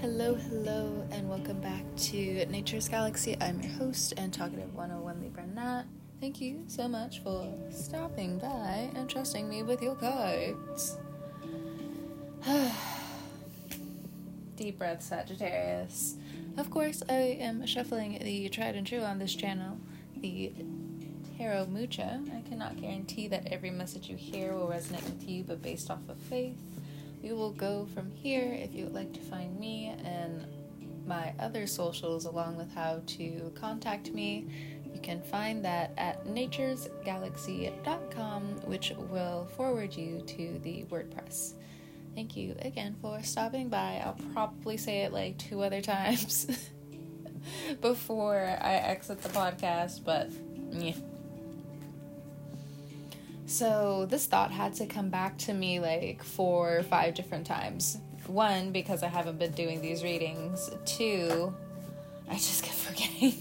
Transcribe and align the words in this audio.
Hello, 0.00 0.34
hello, 0.34 1.06
and 1.10 1.28
welcome 1.28 1.60
back 1.60 1.82
to 1.94 2.46
Nature's 2.46 2.88
Galaxy. 2.88 3.36
I'm 3.38 3.60
your 3.60 3.72
host 3.72 4.14
and 4.16 4.32
talkative 4.32 4.74
101 4.74 5.20
Libra 5.20 5.46
Nat. 5.46 5.84
Thank 6.22 6.40
you 6.40 6.64
so 6.68 6.88
much 6.88 7.22
for 7.22 7.46
stopping 7.68 8.38
by 8.38 8.90
and 8.94 9.10
trusting 9.10 9.46
me 9.46 9.62
with 9.62 9.82
your 9.82 9.94
cards. 9.96 10.96
Deep 14.56 14.78
breath, 14.78 15.02
Sagittarius. 15.02 16.16
Of 16.56 16.70
course, 16.70 17.02
I 17.06 17.36
am 17.38 17.66
shuffling 17.66 18.20
the 18.24 18.48
tried 18.48 18.76
and 18.76 18.86
true 18.86 19.02
on 19.02 19.18
this 19.18 19.34
channel, 19.34 19.76
the 20.16 20.50
Tarot 21.36 21.66
Mucha. 21.66 22.22
I 22.34 22.48
cannot 22.48 22.80
guarantee 22.80 23.28
that 23.28 23.48
every 23.52 23.70
message 23.70 24.08
you 24.08 24.16
hear 24.16 24.54
will 24.54 24.68
resonate 24.68 25.04
with 25.04 25.28
you, 25.28 25.44
but 25.44 25.60
based 25.60 25.90
off 25.90 26.08
of 26.08 26.16
faith, 26.16 26.56
we 27.22 27.32
will 27.32 27.52
go 27.52 27.86
from 27.94 28.10
here 28.10 28.52
if 28.52 28.74
you 28.74 28.84
would 28.84 28.94
like 28.94 29.12
to 29.12 29.20
find 29.20 29.58
me 29.58 29.94
and 30.04 30.46
my 31.06 31.32
other 31.38 31.66
socials 31.66 32.24
along 32.24 32.56
with 32.56 32.72
how 32.74 33.02
to 33.06 33.52
contact 33.54 34.12
me. 34.12 34.46
You 34.92 35.00
can 35.00 35.22
find 35.22 35.64
that 35.64 35.92
at 35.96 36.26
naturesgalaxy.com, 36.26 38.42
which 38.66 38.92
will 39.10 39.46
forward 39.56 39.94
you 39.94 40.22
to 40.26 40.58
the 40.62 40.84
WordPress. 40.90 41.54
Thank 42.14 42.36
you 42.36 42.56
again 42.60 42.96
for 43.00 43.22
stopping 43.22 43.68
by. 43.68 44.02
I'll 44.04 44.18
probably 44.32 44.76
say 44.76 45.02
it 45.02 45.12
like 45.12 45.38
two 45.38 45.62
other 45.62 45.80
times 45.94 46.46
before 47.80 48.58
I 48.60 48.74
exit 48.74 49.22
the 49.22 49.28
podcast, 49.30 50.04
but 50.04 50.30
yeah. 50.70 50.94
So 53.50 54.06
this 54.08 54.26
thought 54.26 54.52
had 54.52 54.74
to 54.74 54.86
come 54.86 55.10
back 55.10 55.36
to 55.38 55.52
me 55.52 55.80
like 55.80 56.22
four 56.22 56.78
or 56.78 56.82
five 56.84 57.14
different 57.14 57.44
times. 57.44 57.98
One, 58.28 58.70
because 58.70 59.02
I 59.02 59.08
haven't 59.08 59.40
been 59.40 59.50
doing 59.50 59.82
these 59.82 60.04
readings. 60.04 60.70
Two, 60.84 61.52
I 62.28 62.34
just 62.34 62.62
kept 62.62 62.78
forgetting 62.78 63.34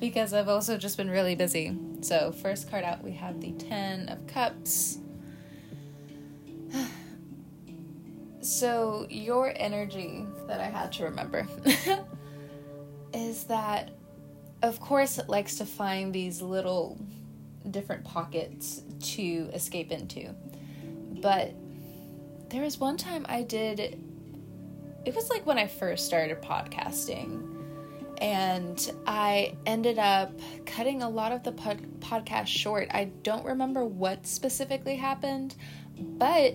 because 0.00 0.32
I've 0.32 0.48
also 0.48 0.78
just 0.78 0.96
been 0.96 1.10
really 1.10 1.34
busy. 1.34 1.76
So, 2.00 2.32
first 2.32 2.70
card 2.70 2.84
out, 2.84 3.04
we 3.04 3.12
have 3.12 3.42
the 3.42 3.52
Ten 3.52 4.08
of 4.08 4.26
Cups. 4.26 4.96
so, 8.40 9.06
your 9.10 9.52
energy 9.56 10.24
that 10.46 10.58
I 10.58 10.70
had 10.70 10.90
to 10.92 11.04
remember 11.04 11.46
is 13.12 13.44
that, 13.44 13.90
of 14.62 14.80
course, 14.80 15.18
it 15.18 15.28
likes 15.28 15.56
to 15.56 15.66
find 15.66 16.14
these 16.14 16.40
little 16.40 16.98
different 17.70 18.04
pockets 18.04 18.82
to 19.00 19.50
escape 19.52 19.90
into. 19.90 20.34
But 21.20 21.54
there 22.50 22.62
was 22.62 22.78
one 22.78 22.96
time 22.96 23.26
I 23.28 23.42
did, 23.42 23.80
it 25.04 25.14
was 25.14 25.30
like 25.30 25.46
when 25.46 25.58
I 25.58 25.66
first 25.66 26.06
started 26.06 26.42
podcasting. 26.42 27.50
And 28.18 28.92
I 29.06 29.56
ended 29.66 29.98
up 29.98 30.38
cutting 30.66 31.02
a 31.02 31.08
lot 31.08 31.32
of 31.32 31.42
the 31.42 31.52
pod- 31.52 32.00
podcast 32.00 32.46
short. 32.46 32.88
I 32.92 33.06
don't 33.22 33.44
remember 33.44 33.84
what 33.84 34.26
specifically 34.26 34.96
happened, 34.96 35.56
but 35.98 36.54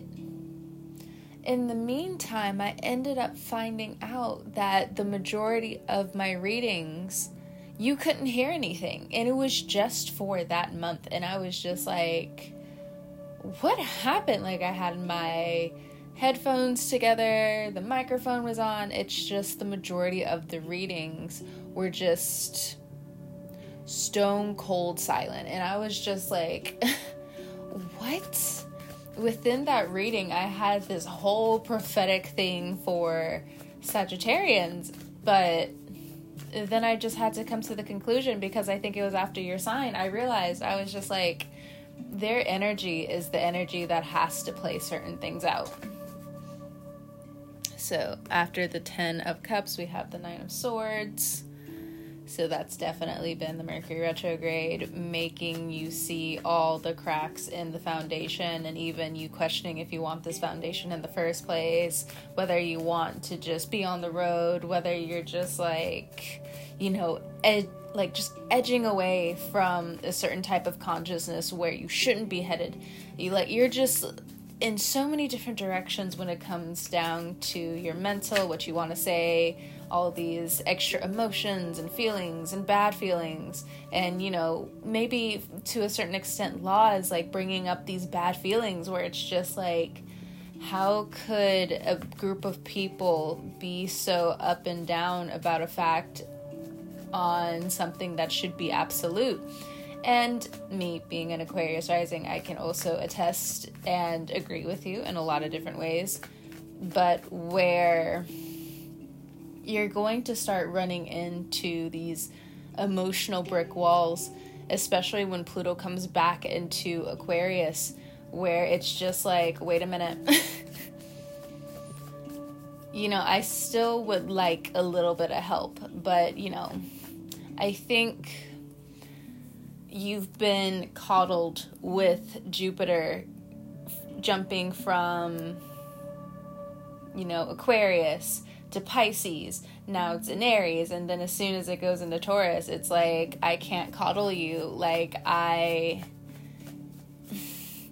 in 1.44 1.68
the 1.68 1.76
meantime, 1.76 2.62
I 2.62 2.76
ended 2.84 3.18
up 3.18 3.38
finding 3.38 3.98
out 4.02 4.56
that 4.56 4.96
the 4.96 5.04
majority 5.04 5.82
of 5.88 6.16
my 6.16 6.34
readings 6.34 7.30
you 7.80 7.96
couldn't 7.96 8.26
hear 8.26 8.52
anything. 8.52 9.08
And 9.14 9.28
it 9.28 9.32
was 9.32 9.62
just 9.62 10.12
for 10.12 10.44
that 10.44 10.76
month. 10.76 11.08
And 11.12 11.24
I 11.24 11.38
was 11.38 11.58
just 11.58 11.88
like, 11.88 12.54
what 13.62 13.80
happened? 13.80 14.44
Like, 14.44 14.62
I 14.62 14.72
had 14.72 15.00
my 15.00 15.72
headphones 16.16 16.90
together, 16.90 17.72
the 17.74 17.80
microphone 17.80 18.44
was 18.44 18.60
on. 18.60 18.92
It's 18.92 19.24
just 19.24 19.60
the 19.60 19.66
majority 19.66 20.26
of 20.26 20.50
the 20.50 20.60
readings 20.60 21.42
were 21.74 21.90
just 21.90 22.76
stone 23.86 24.56
cold 24.56 25.00
silent. 25.00 25.48
And 25.48 25.64
I 25.64 25.78
was 25.78 25.98
just 25.98 26.30
like, 26.30 26.84
what? 27.98 28.66
Within 29.16 29.64
that 29.66 29.90
reading, 29.90 30.34
I 30.34 30.48
had 30.48 30.84
this 30.84 31.06
whole 31.06 31.58
prophetic 31.58 32.28
thing 32.28 32.78
for 32.80 33.46
Sagittarians, 33.82 34.94
but 35.24 35.70
then 36.52 36.84
I 36.84 36.96
just 36.96 37.16
had 37.16 37.34
to 37.34 37.44
come 37.44 37.62
to 37.62 37.76
the 37.76 37.84
conclusion 37.84 38.40
because 38.40 38.70
I 38.70 38.80
think 38.80 38.98
it 38.98 39.04
was 39.04 39.14
after 39.14 39.42
your 39.42 39.58
sign. 39.58 39.96
I 39.96 40.06
realized 40.06 40.64
I 40.64 40.80
was 40.80 40.92
just 40.92 41.10
like, 41.10 41.48
their 42.12 42.44
energy 42.48 43.02
is 43.02 43.30
the 43.30 43.40
energy 43.40 43.86
that 43.86 44.04
has 44.04 44.44
to 44.44 44.52
play 44.52 44.80
certain 44.80 45.18
things 45.18 45.44
out. 45.44 45.72
So 47.78 48.18
after 48.30 48.68
the 48.68 48.80
Ten 48.80 49.22
of 49.22 49.42
Cups, 49.42 49.78
we 49.78 49.86
have 49.86 50.12
the 50.12 50.18
Nine 50.18 50.42
of 50.42 50.52
Swords. 50.52 51.44
So 52.30 52.48
that's 52.48 52.78
definitely 52.78 53.34
been 53.34 53.58
the 53.58 53.64
Mercury 53.64 54.02
retrograde, 54.02 54.96
making 54.96 55.72
you 55.72 55.90
see 55.90 56.40
all 56.46 56.78
the 56.78 56.94
cracks 56.94 57.48
in 57.48 57.72
the 57.72 57.80
foundation 57.80 58.68
and 58.68 58.78
even 58.78 59.16
you 59.16 59.30
questioning 59.30 59.80
if 59.80 59.92
you 59.92 60.02
want 60.02 60.24
this 60.24 60.38
foundation 60.38 60.92
in 60.92 61.02
the 61.02 61.08
first 61.08 61.48
place, 61.48 62.06
whether 62.36 62.60
you 62.60 62.80
want 62.80 63.24
to 63.24 63.38
just 63.38 63.72
be 63.72 63.84
on 63.84 64.02
the 64.02 64.12
road, 64.12 64.64
whether 64.64 64.96
you're 64.96 65.24
just 65.24 65.58
like, 65.58 66.44
you 66.78 66.92
know, 66.92 67.20
ed- 67.44 67.68
like 67.96 68.14
just 68.14 68.34
edging 68.52 68.86
away 68.86 69.36
from 69.52 69.98
a 70.04 70.14
certain 70.14 70.44
type 70.44 70.68
of 70.68 70.78
consciousness 70.78 71.52
where 71.52 71.72
you 71.72 71.88
shouldn't 71.88 72.30
be 72.30 72.42
headed. 72.42 72.80
You 73.18 73.32
like 73.32 73.50
you're 73.50 73.70
just 73.70 74.06
in 74.62 74.78
so 74.78 75.08
many 75.08 75.28
different 75.28 75.58
directions 75.58 76.16
when 76.16 76.30
it 76.30 76.40
comes 76.40 76.88
down 76.90 77.38
to 77.40 77.60
your 77.60 77.96
mental, 77.96 78.48
what 78.48 78.68
you 78.68 78.76
want 78.76 78.92
to 78.92 78.96
say, 78.96 79.58
all 79.92 80.12
these 80.12 80.62
extra 80.66 81.04
emotions 81.04 81.80
and 81.80 81.90
feelings 81.90 82.54
and 82.54 82.66
bad 82.66 82.94
feelings 82.94 83.66
and 83.92 84.22
you 84.22 84.32
know 84.32 84.70
maybe 84.84 85.44
to 85.66 85.82
a 85.82 85.90
certain 85.90 86.16
extent 86.16 86.64
law 86.64 86.94
is 86.94 87.12
like 87.12 87.32
bringing 87.32 87.68
up 87.68 87.86
these 87.86 88.06
bad 88.06 88.36
feelings 88.36 88.90
where 88.90 89.02
it's 89.02 89.22
just 89.22 89.58
like 89.58 90.02
how 90.62 91.08
could 91.26 91.72
a 91.72 92.00
group 92.18 92.46
of 92.46 92.64
people 92.64 93.44
be 93.60 93.88
so 93.88 94.36
up 94.40 94.68
and 94.68 94.86
down 94.86 95.30
about 95.30 95.62
a 95.62 95.68
fact 95.68 96.24
on 97.14 97.70
something 97.70 98.18
that 98.18 98.32
should 98.32 98.56
be 98.58 98.72
absolute 98.72 99.42
and 100.04 100.48
me 100.72 101.02
being 101.10 101.34
an 101.34 101.42
Aquarius 101.42 101.90
rising, 101.90 102.26
I 102.28 102.40
can 102.40 102.58
also 102.58 102.98
attest 103.00 103.70
and 103.86 104.32
agree 104.32 104.66
with 104.66 104.86
you 104.86 105.02
in 105.02 105.18
a 105.18 105.22
lot 105.22 105.44
of 105.44 105.52
different 105.52 105.78
ways. 105.78 106.22
But 106.82 107.30
where 107.32 108.26
you're 109.70 109.88
going 109.88 110.24
to 110.24 110.36
start 110.36 110.68
running 110.70 111.06
into 111.08 111.90
these 111.92 112.32
emotional 112.78 113.44
brick 113.44 113.76
walls, 113.76 114.32
especially 114.70 115.26
when 115.26 115.44
Pluto 115.44 115.76
comes 115.76 116.08
back 116.08 116.44
into 116.44 117.04
Aquarius, 117.04 117.94
where 118.32 118.66
it's 118.66 118.92
just 118.92 119.26
like, 119.26 119.62
wait 119.62 119.84
a 119.84 119.86
minute. 119.86 120.18
you 122.94 123.10
know, 123.10 123.22
I 123.24 123.42
still 123.42 124.04
would 124.06 124.32
like 124.32 124.72
a 124.74 124.82
little 124.82 125.14
bit 125.14 125.30
of 125.30 125.44
help, 125.44 125.80
but 125.94 126.38
you 126.38 126.50
know, 126.50 126.72
I 127.58 127.74
think 127.74 128.32
you've 129.88 130.36
been 130.40 130.90
coddled 130.96 131.68
with 131.82 132.50
Jupiter 132.50 133.24
jumping 134.20 134.72
from, 134.72 135.58
you 137.16 137.26
know, 137.26 137.50
Aquarius 137.50 138.44
to 138.72 138.82
Pisces. 138.82 139.64
Now 139.88 140.14
it's 140.14 140.28
in 140.28 140.44
Aries, 140.44 140.92
and 140.92 141.10
then 141.10 141.22
as 141.22 141.32
soon 141.32 141.56
as 141.56 141.70
it 141.70 141.82
goes 141.82 142.02
into 142.02 142.20
Taurus, 142.20 142.70
it's 142.70 142.90
like 142.90 143.38
I 143.42 143.58
can't 143.58 143.92
coddle 143.92 144.32
you. 144.32 144.60
Like 144.60 145.16
I 145.26 146.04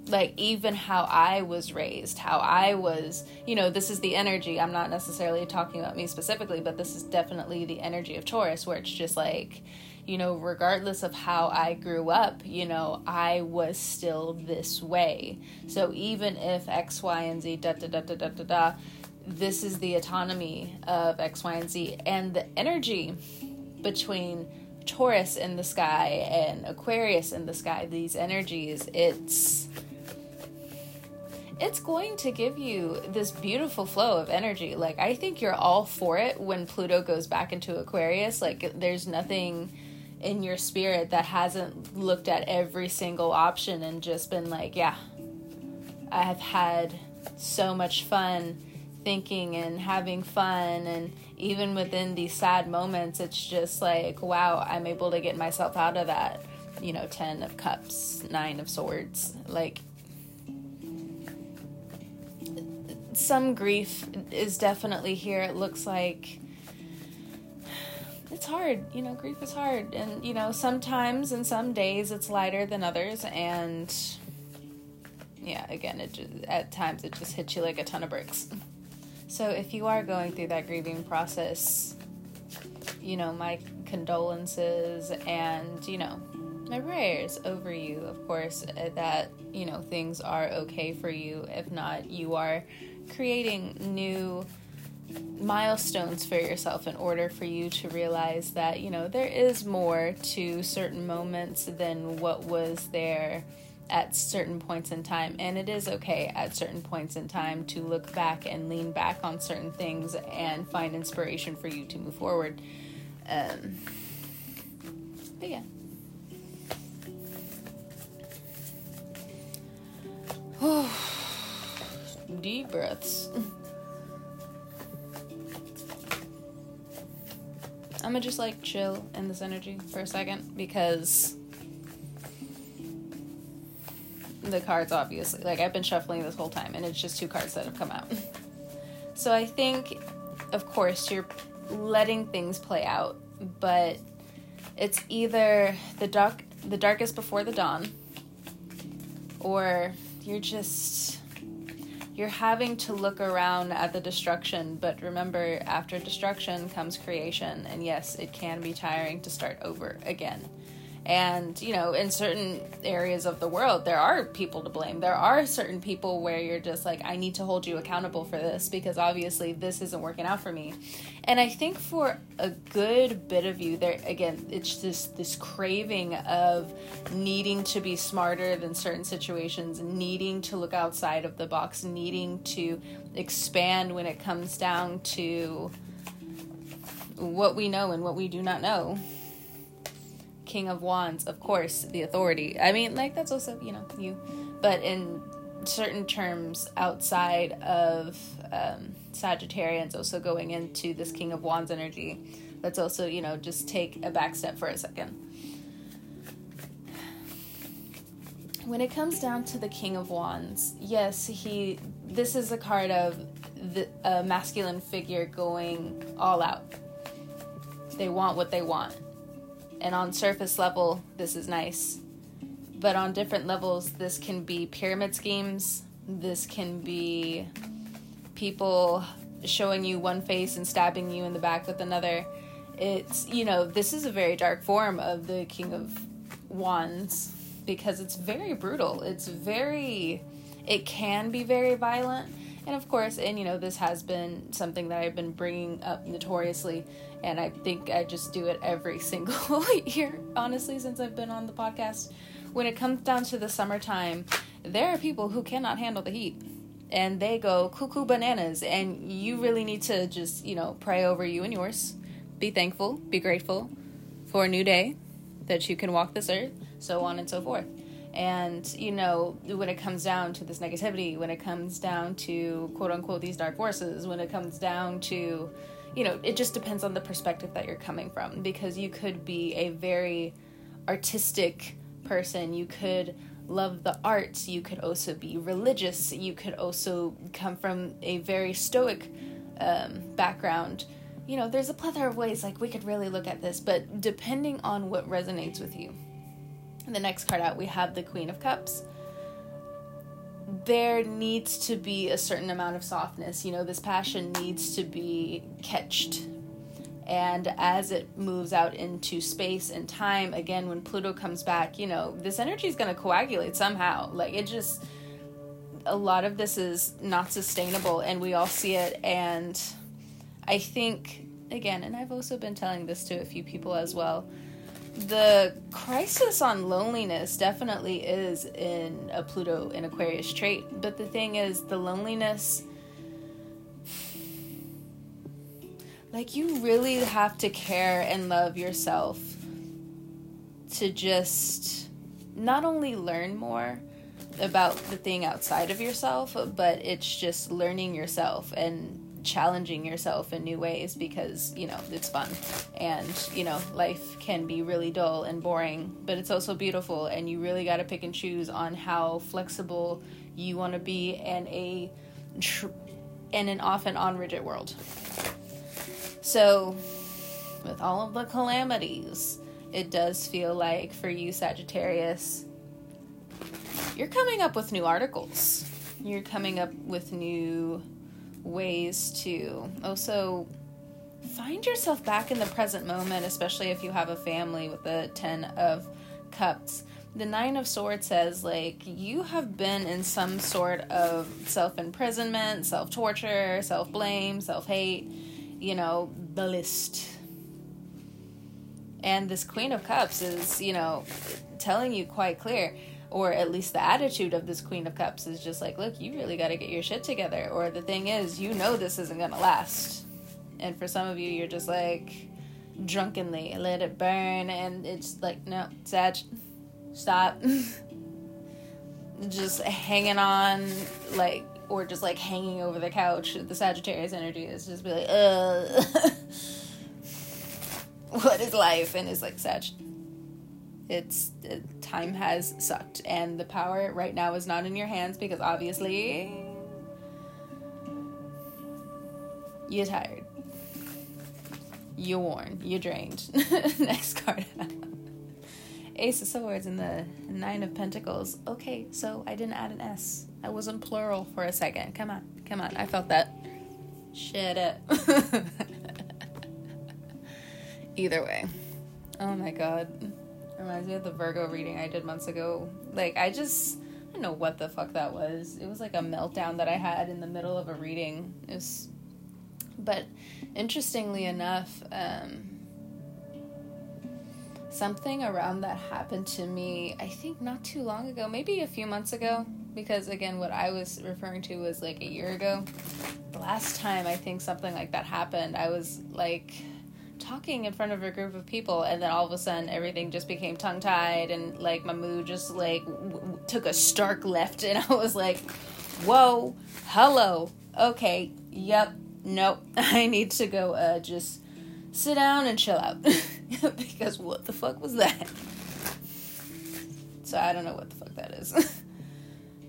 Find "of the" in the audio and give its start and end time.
163.26-163.48, 181.24-181.48, 212.92-213.88, 235.00-235.46, 368.08-368.24, 460.96-461.12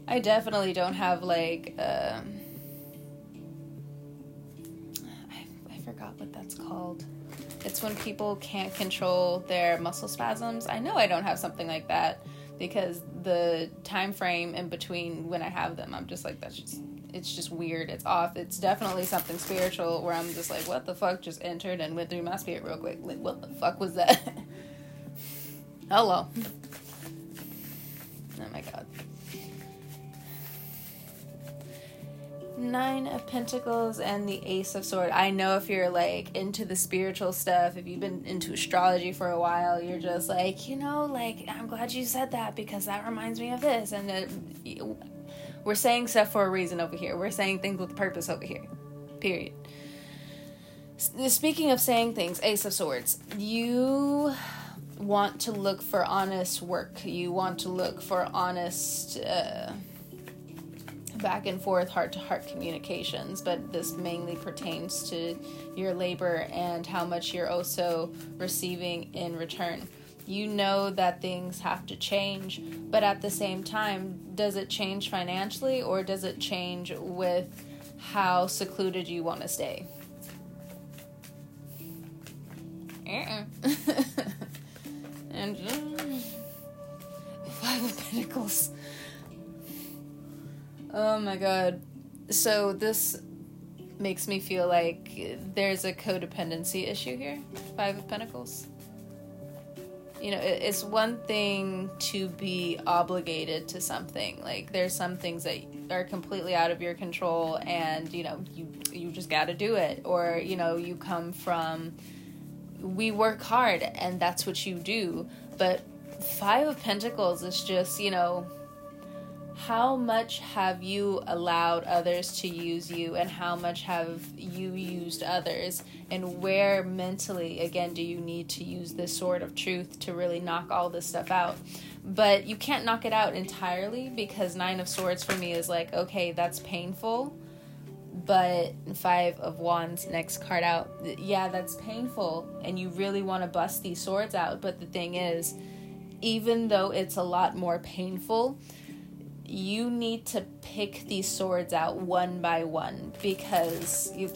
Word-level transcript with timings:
I 0.06 0.20
definitely 0.20 0.72
don't 0.72 0.94
have 0.94 1.22
like 1.22 1.74
um 1.78 2.40
I, 5.30 5.46
I 5.74 5.78
forgot 5.84 6.18
what 6.18 6.32
that's 6.32 6.54
called. 6.54 7.04
It's 7.64 7.82
when 7.82 7.96
people 7.96 8.36
can't 8.36 8.74
control 8.74 9.40
their 9.40 9.78
muscle 9.78 10.08
spasms. 10.08 10.66
I 10.66 10.78
know 10.78 10.94
I 10.94 11.06
don't 11.06 11.24
have 11.24 11.38
something 11.38 11.66
like 11.66 11.88
that 11.88 12.24
because 12.58 13.02
the 13.22 13.70
time 13.84 14.12
frame 14.12 14.54
in 14.54 14.68
between 14.68 15.28
when 15.28 15.42
I 15.42 15.48
have 15.48 15.76
them, 15.76 15.94
I'm 15.94 16.06
just 16.06 16.24
like 16.24 16.40
that's 16.40 16.56
just 16.56 16.80
it's 17.14 17.34
just 17.34 17.50
weird. 17.50 17.90
It's 17.90 18.04
off. 18.04 18.36
It's 18.36 18.58
definitely 18.58 19.04
something 19.04 19.38
spiritual 19.38 20.02
where 20.02 20.14
I'm 20.14 20.32
just 20.34 20.50
like, 20.50 20.62
what 20.68 20.84
the 20.84 20.94
fuck 20.94 21.22
just 21.22 21.42
entered 21.42 21.80
and 21.80 21.96
went 21.96 22.10
through 22.10 22.22
my 22.22 22.36
spirit 22.36 22.64
real 22.64 22.76
quick. 22.76 22.98
Like, 23.00 23.18
what 23.18 23.40
the 23.40 23.48
fuck 23.48 23.80
was 23.80 23.94
that? 23.94 24.20
Oh, 25.90 25.96
Hello. 26.04 26.28
Oh 28.38 28.52
my 28.52 28.60
god. 28.60 28.86
Nine 32.58 33.06
of 33.06 33.24
Pentacles 33.26 34.00
and 34.00 34.28
the 34.28 34.44
Ace 34.44 34.74
of 34.74 34.84
Sword. 34.84 35.10
I 35.10 35.30
know 35.30 35.56
if 35.56 35.68
you're 35.68 35.88
like 35.88 36.36
into 36.36 36.64
the 36.64 36.74
spiritual 36.74 37.32
stuff, 37.32 37.76
if 37.76 37.86
you've 37.86 38.00
been 38.00 38.24
into 38.26 38.52
astrology 38.52 39.12
for 39.12 39.30
a 39.30 39.38
while, 39.38 39.80
you're 39.80 40.00
just 40.00 40.28
like, 40.28 40.68
you 40.68 40.74
know, 40.74 41.06
like, 41.06 41.44
I'm 41.48 41.68
glad 41.68 41.92
you 41.92 42.04
said 42.04 42.32
that 42.32 42.56
because 42.56 42.86
that 42.86 43.06
reminds 43.06 43.38
me 43.38 43.52
of 43.52 43.60
this. 43.60 43.92
And 43.92 44.10
it, 44.10 44.82
we're 45.64 45.76
saying 45.76 46.08
stuff 46.08 46.32
for 46.32 46.44
a 46.44 46.50
reason 46.50 46.80
over 46.80 46.96
here. 46.96 47.16
We're 47.16 47.30
saying 47.30 47.60
things 47.60 47.78
with 47.78 47.94
purpose 47.94 48.28
over 48.28 48.44
here. 48.44 48.64
Period. 49.20 49.52
Speaking 50.96 51.70
of 51.70 51.80
saying 51.80 52.14
things, 52.14 52.40
Ace 52.42 52.64
of 52.64 52.72
Swords, 52.72 53.20
you 53.36 54.34
want 54.98 55.42
to 55.42 55.52
look 55.52 55.80
for 55.80 56.04
honest 56.04 56.60
work. 56.60 57.04
You 57.04 57.30
want 57.30 57.60
to 57.60 57.68
look 57.68 58.02
for 58.02 58.28
honest. 58.34 59.20
Uh, 59.20 59.72
back 61.18 61.46
and 61.46 61.60
forth 61.60 61.88
heart 61.88 62.12
to 62.12 62.18
heart 62.18 62.46
communications, 62.46 63.40
but 63.42 63.72
this 63.72 63.92
mainly 63.92 64.36
pertains 64.36 65.08
to 65.10 65.38
your 65.76 65.94
labor 65.94 66.46
and 66.52 66.86
how 66.86 67.04
much 67.04 67.34
you're 67.34 67.50
also 67.50 68.12
receiving 68.36 69.12
in 69.14 69.36
return. 69.36 69.88
You 70.26 70.46
know 70.46 70.90
that 70.90 71.22
things 71.22 71.60
have 71.60 71.86
to 71.86 71.96
change, 71.96 72.60
but 72.90 73.02
at 73.02 73.22
the 73.22 73.30
same 73.30 73.64
time, 73.64 74.20
does 74.34 74.56
it 74.56 74.68
change 74.68 75.10
financially 75.10 75.82
or 75.82 76.02
does 76.02 76.24
it 76.24 76.38
change 76.38 76.92
with 76.96 77.64
how 77.98 78.46
secluded 78.46 79.08
you 79.08 79.22
want 79.24 79.40
to 79.40 79.48
stay? 79.48 79.86
Uh-uh. 83.06 83.44
Oh 91.00 91.20
my 91.20 91.36
god. 91.36 91.80
So 92.28 92.72
this 92.72 93.22
makes 94.00 94.26
me 94.26 94.40
feel 94.40 94.66
like 94.66 95.38
there's 95.54 95.84
a 95.84 95.92
codependency 95.92 96.88
issue 96.88 97.16
here. 97.16 97.38
Five 97.76 97.98
of 97.98 98.08
Pentacles. 98.08 98.66
You 100.20 100.32
know, 100.32 100.38
it's 100.38 100.82
one 100.82 101.18
thing 101.18 101.88
to 102.00 102.26
be 102.30 102.80
obligated 102.84 103.68
to 103.68 103.80
something. 103.80 104.42
Like 104.42 104.72
there's 104.72 104.92
some 104.92 105.16
things 105.16 105.44
that 105.44 105.58
are 105.88 106.02
completely 106.02 106.56
out 106.56 106.72
of 106.72 106.82
your 106.82 106.94
control 106.94 107.60
and, 107.64 108.12
you 108.12 108.24
know, 108.24 108.44
you 108.52 108.66
you 108.92 109.12
just 109.12 109.30
got 109.30 109.44
to 109.44 109.54
do 109.54 109.76
it 109.76 110.02
or, 110.04 110.40
you 110.42 110.56
know, 110.56 110.74
you 110.74 110.96
come 110.96 111.32
from 111.32 111.94
we 112.80 113.12
work 113.12 113.40
hard 113.40 113.82
and 113.84 114.18
that's 114.18 114.48
what 114.48 114.66
you 114.66 114.74
do. 114.74 115.28
But 115.58 115.80
5 116.40 116.66
of 116.66 116.82
Pentacles 116.82 117.44
is 117.44 117.62
just, 117.62 118.00
you 118.00 118.10
know, 118.10 118.48
how 119.66 119.96
much 119.96 120.38
have 120.38 120.84
you 120.84 121.20
allowed 121.26 121.82
others 121.82 122.40
to 122.40 122.48
use 122.48 122.90
you 122.90 123.16
and 123.16 123.28
how 123.28 123.56
much 123.56 123.82
have 123.82 124.22
you 124.36 124.72
used 124.72 125.20
others? 125.24 125.82
And 126.12 126.40
where 126.40 126.84
mentally 126.84 127.60
again 127.60 127.92
do 127.92 128.00
you 128.00 128.18
need 128.20 128.48
to 128.50 128.64
use 128.64 128.94
this 128.94 129.14
sword 129.14 129.42
of 129.42 129.56
truth 129.56 129.98
to 130.00 130.14
really 130.14 130.38
knock 130.38 130.70
all 130.70 130.90
this 130.90 131.06
stuff 131.06 131.32
out? 131.32 131.56
But 132.04 132.46
you 132.46 132.54
can't 132.54 132.84
knock 132.84 133.04
it 133.04 133.12
out 133.12 133.34
entirely 133.34 134.08
because 134.08 134.54
nine 134.54 134.78
of 134.78 134.88
swords 134.88 135.24
for 135.24 135.34
me 135.34 135.52
is 135.52 135.68
like 135.68 135.92
okay 135.92 136.30
that's 136.30 136.60
painful 136.60 137.36
but 138.24 138.72
five 138.94 139.38
of 139.40 139.58
wands 139.58 140.06
next 140.06 140.38
card 140.38 140.62
out 140.62 140.90
yeah 141.18 141.48
that's 141.48 141.76
painful 141.76 142.48
and 142.62 142.78
you 142.78 142.88
really 142.90 143.22
want 143.22 143.42
to 143.42 143.46
bust 143.46 143.82
these 143.82 144.00
swords 144.00 144.34
out 144.34 144.60
but 144.60 144.80
the 144.80 144.86
thing 144.86 145.14
is 145.14 145.54
even 146.20 146.68
though 146.68 146.90
it's 146.90 147.16
a 147.16 147.22
lot 147.22 147.56
more 147.56 147.78
painful 147.78 148.58
you 149.48 149.90
need 149.90 150.26
to 150.26 150.42
pick 150.62 151.04
these 151.06 151.26
swords 151.26 151.72
out 151.72 151.96
one 151.96 152.40
by 152.40 152.64
one 152.64 153.12
because 153.22 154.12
you 154.14 154.30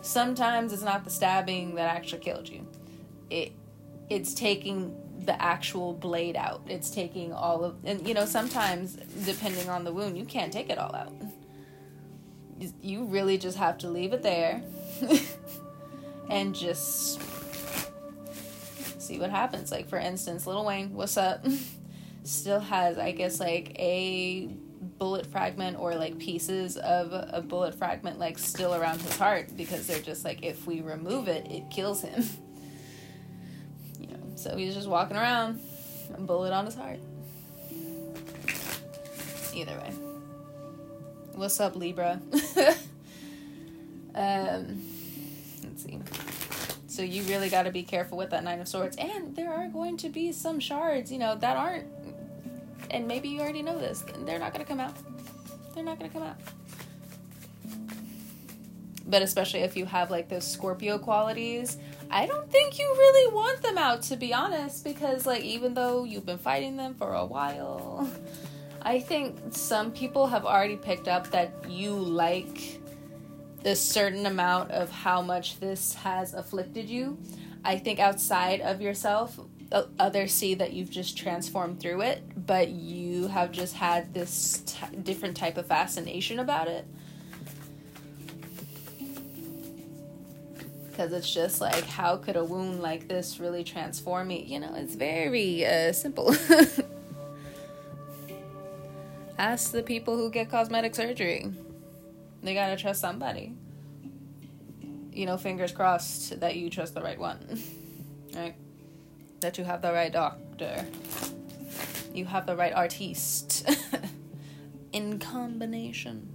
sometimes 0.00 0.72
it's 0.72 0.82
not 0.82 1.04
the 1.04 1.10
stabbing 1.10 1.74
that 1.74 1.94
actually 1.94 2.20
killed 2.20 2.48
you 2.48 2.66
it 3.28 3.52
it's 4.08 4.32
taking 4.34 4.96
the 5.26 5.40
actual 5.42 5.92
blade 5.92 6.34
out 6.34 6.62
it's 6.66 6.90
taking 6.90 7.32
all 7.32 7.62
of 7.62 7.76
and 7.84 8.06
you 8.08 8.14
know 8.14 8.24
sometimes 8.24 8.96
depending 9.24 9.68
on 9.68 9.84
the 9.84 9.92
wound 9.92 10.16
you 10.16 10.24
can't 10.24 10.52
take 10.52 10.70
it 10.70 10.78
all 10.78 10.94
out 10.94 11.12
you 12.82 13.04
really 13.04 13.38
just 13.38 13.56
have 13.56 13.78
to 13.78 13.88
leave 13.88 14.12
it 14.12 14.22
there 14.22 14.62
and 16.30 16.54
just 16.54 17.20
see 18.98 19.18
what 19.18 19.30
happens. 19.30 19.70
Like 19.70 19.88
for 19.88 19.98
instance, 19.98 20.46
Lil 20.46 20.64
Wayne, 20.64 20.94
what's 20.94 21.16
up? 21.16 21.44
Still 22.24 22.60
has, 22.60 22.98
I 22.98 23.12
guess, 23.12 23.40
like 23.40 23.78
a 23.78 24.48
bullet 24.98 25.26
fragment 25.26 25.78
or 25.78 25.94
like 25.94 26.18
pieces 26.18 26.76
of 26.76 27.12
a 27.12 27.42
bullet 27.42 27.74
fragment 27.74 28.18
like 28.18 28.38
still 28.38 28.74
around 28.74 29.00
his 29.00 29.16
heart 29.16 29.54
because 29.56 29.86
they're 29.86 30.00
just 30.00 30.24
like 30.24 30.42
if 30.42 30.66
we 30.66 30.80
remove 30.80 31.28
it, 31.28 31.50
it 31.50 31.70
kills 31.70 32.02
him. 32.02 32.22
you 34.00 34.08
know, 34.08 34.20
so 34.36 34.56
he's 34.56 34.74
just 34.74 34.88
walking 34.88 35.16
around, 35.16 35.60
a 36.14 36.20
bullet 36.20 36.52
on 36.52 36.66
his 36.66 36.74
heart. 36.74 36.98
Either 39.54 39.72
way. 39.78 39.92
What's 41.34 41.58
up, 41.58 41.74
Libra? 41.74 42.20
um, 44.14 44.82
let's 45.64 45.82
see. 45.82 45.98
So 46.86 47.02
you 47.02 47.22
really 47.22 47.48
got 47.48 47.62
to 47.62 47.70
be 47.70 47.82
careful 47.82 48.18
with 48.18 48.30
that 48.30 48.44
Nine 48.44 48.60
of 48.60 48.68
Swords. 48.68 48.96
And 48.96 49.34
there 49.34 49.52
are 49.52 49.68
going 49.68 49.96
to 49.98 50.08
be 50.08 50.32
some 50.32 50.60
shards, 50.60 51.10
you 51.10 51.18
know, 51.18 51.34
that 51.36 51.56
aren't. 51.56 51.86
And 52.90 53.06
maybe 53.06 53.28
you 53.28 53.40
already 53.40 53.62
know 53.62 53.78
this. 53.78 54.04
They're 54.24 54.38
not 54.38 54.52
going 54.52 54.64
to 54.64 54.68
come 54.68 54.80
out. 54.80 54.94
They're 55.74 55.84
not 55.84 55.98
going 55.98 56.10
to 56.10 56.18
come 56.18 56.26
out. 56.26 56.36
But 59.06 59.22
especially 59.22 59.60
if 59.60 59.76
you 59.76 59.86
have 59.86 60.10
like 60.10 60.28
those 60.28 60.46
Scorpio 60.46 60.98
qualities, 60.98 61.78
I 62.10 62.26
don't 62.26 62.50
think 62.50 62.78
you 62.78 62.86
really 62.86 63.34
want 63.34 63.62
them 63.62 63.78
out, 63.78 64.02
to 64.02 64.16
be 64.16 64.34
honest. 64.34 64.84
Because, 64.84 65.26
like, 65.26 65.42
even 65.42 65.74
though 65.74 66.04
you've 66.04 66.26
been 66.26 66.38
fighting 66.38 66.76
them 66.76 66.94
for 66.94 67.14
a 67.14 67.24
while 67.24 68.08
I 68.82 68.98
think 69.00 69.36
some 69.50 69.92
people 69.92 70.26
have 70.26 70.44
already 70.44 70.76
picked 70.76 71.06
up 71.06 71.30
that 71.30 71.52
you 71.68 71.94
like 71.94 72.80
a 73.64 73.76
certain 73.76 74.24
amount 74.24 74.70
of 74.70 74.90
how 74.90 75.20
much 75.20 75.60
this 75.60 75.92
has 75.94 76.32
afflicted 76.32 76.88
you. 76.88 77.18
I 77.62 77.76
think 77.76 77.98
outside 77.98 78.62
of 78.62 78.80
yourself, 78.80 79.38
others 79.72 80.32
see 80.32 80.54
that 80.54 80.72
you've 80.72 80.90
just 80.90 81.16
transformed 81.16 81.80
through 81.80 82.02
it, 82.02 82.22
but 82.46 82.68
you 82.70 83.28
have 83.28 83.52
just 83.52 83.74
had 83.74 84.12
this 84.12 84.62
t- 84.66 84.96
different 84.96 85.36
type 85.36 85.56
of 85.56 85.66
fascination 85.66 86.40
about 86.40 86.66
it. 86.66 86.84
Because 90.90 91.12
it's 91.12 91.32
just 91.32 91.60
like, 91.60 91.84
how 91.84 92.16
could 92.16 92.36
a 92.36 92.44
wound 92.44 92.82
like 92.82 93.06
this 93.08 93.38
really 93.38 93.62
transform 93.62 94.28
me? 94.28 94.44
You 94.44 94.58
know, 94.60 94.74
it's 94.74 94.96
very 94.96 95.64
uh, 95.64 95.92
simple. 95.92 96.34
Ask 99.38 99.70
the 99.72 99.82
people 99.82 100.16
who 100.16 100.30
get 100.30 100.50
cosmetic 100.50 100.94
surgery. 100.94 101.50
They 102.42 102.54
gotta 102.54 102.76
trust 102.76 103.00
somebody. 103.00 103.54
You 105.12 105.26
know, 105.26 105.36
fingers 105.36 105.72
crossed 105.72 106.40
that 106.40 106.56
you 106.56 106.70
trust 106.70 106.94
the 106.94 107.02
right 107.02 107.18
one. 107.18 107.38
right? 108.34 108.54
That 109.40 109.58
you 109.58 109.64
have 109.64 109.82
the 109.82 109.92
right 109.92 110.12
doctor. 110.12 110.86
You 112.12 112.24
have 112.26 112.46
the 112.46 112.56
right 112.56 112.72
artiste. 112.72 113.68
In 114.92 115.18
combination. 115.18 116.28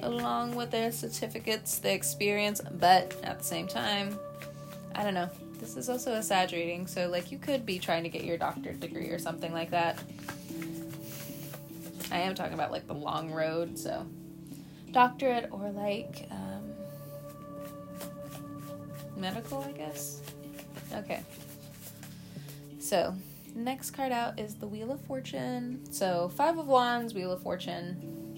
Along 0.00 0.54
with 0.54 0.70
their 0.70 0.92
certificates, 0.92 1.78
the 1.78 1.92
experience, 1.92 2.60
but 2.60 3.14
at 3.22 3.38
the 3.38 3.44
same 3.44 3.66
time, 3.66 4.18
I 4.94 5.02
don't 5.02 5.14
know. 5.14 5.28
This 5.58 5.76
is 5.76 5.90
also 5.90 6.14
a 6.14 6.22
sad 6.22 6.52
reading, 6.52 6.86
so 6.86 7.08
like 7.08 7.30
you 7.30 7.38
could 7.38 7.66
be 7.66 7.78
trying 7.78 8.02
to 8.04 8.08
get 8.08 8.24
your 8.24 8.38
doctorate 8.38 8.80
degree 8.80 9.08
or 9.08 9.18
something 9.18 9.52
like 9.52 9.70
that 9.70 9.98
I 12.12 12.18
am 12.18 12.34
talking 12.34 12.54
about 12.54 12.72
like 12.72 12.86
the 12.86 12.94
long 12.94 13.30
road, 13.30 13.78
so 13.78 14.04
doctorate 14.90 15.48
or 15.52 15.70
like 15.70 16.26
um, 16.30 16.72
medical, 19.16 19.62
I 19.62 19.72
guess. 19.72 20.20
Okay. 20.92 21.20
So, 22.90 23.14
next 23.54 23.92
card 23.92 24.10
out 24.10 24.40
is 24.40 24.56
the 24.56 24.66
Wheel 24.66 24.90
of 24.90 25.00
Fortune. 25.02 25.80
So, 25.92 26.28
Five 26.34 26.58
of 26.58 26.66
Wands, 26.66 27.14
Wheel 27.14 27.30
of 27.30 27.40
Fortune. 27.40 28.34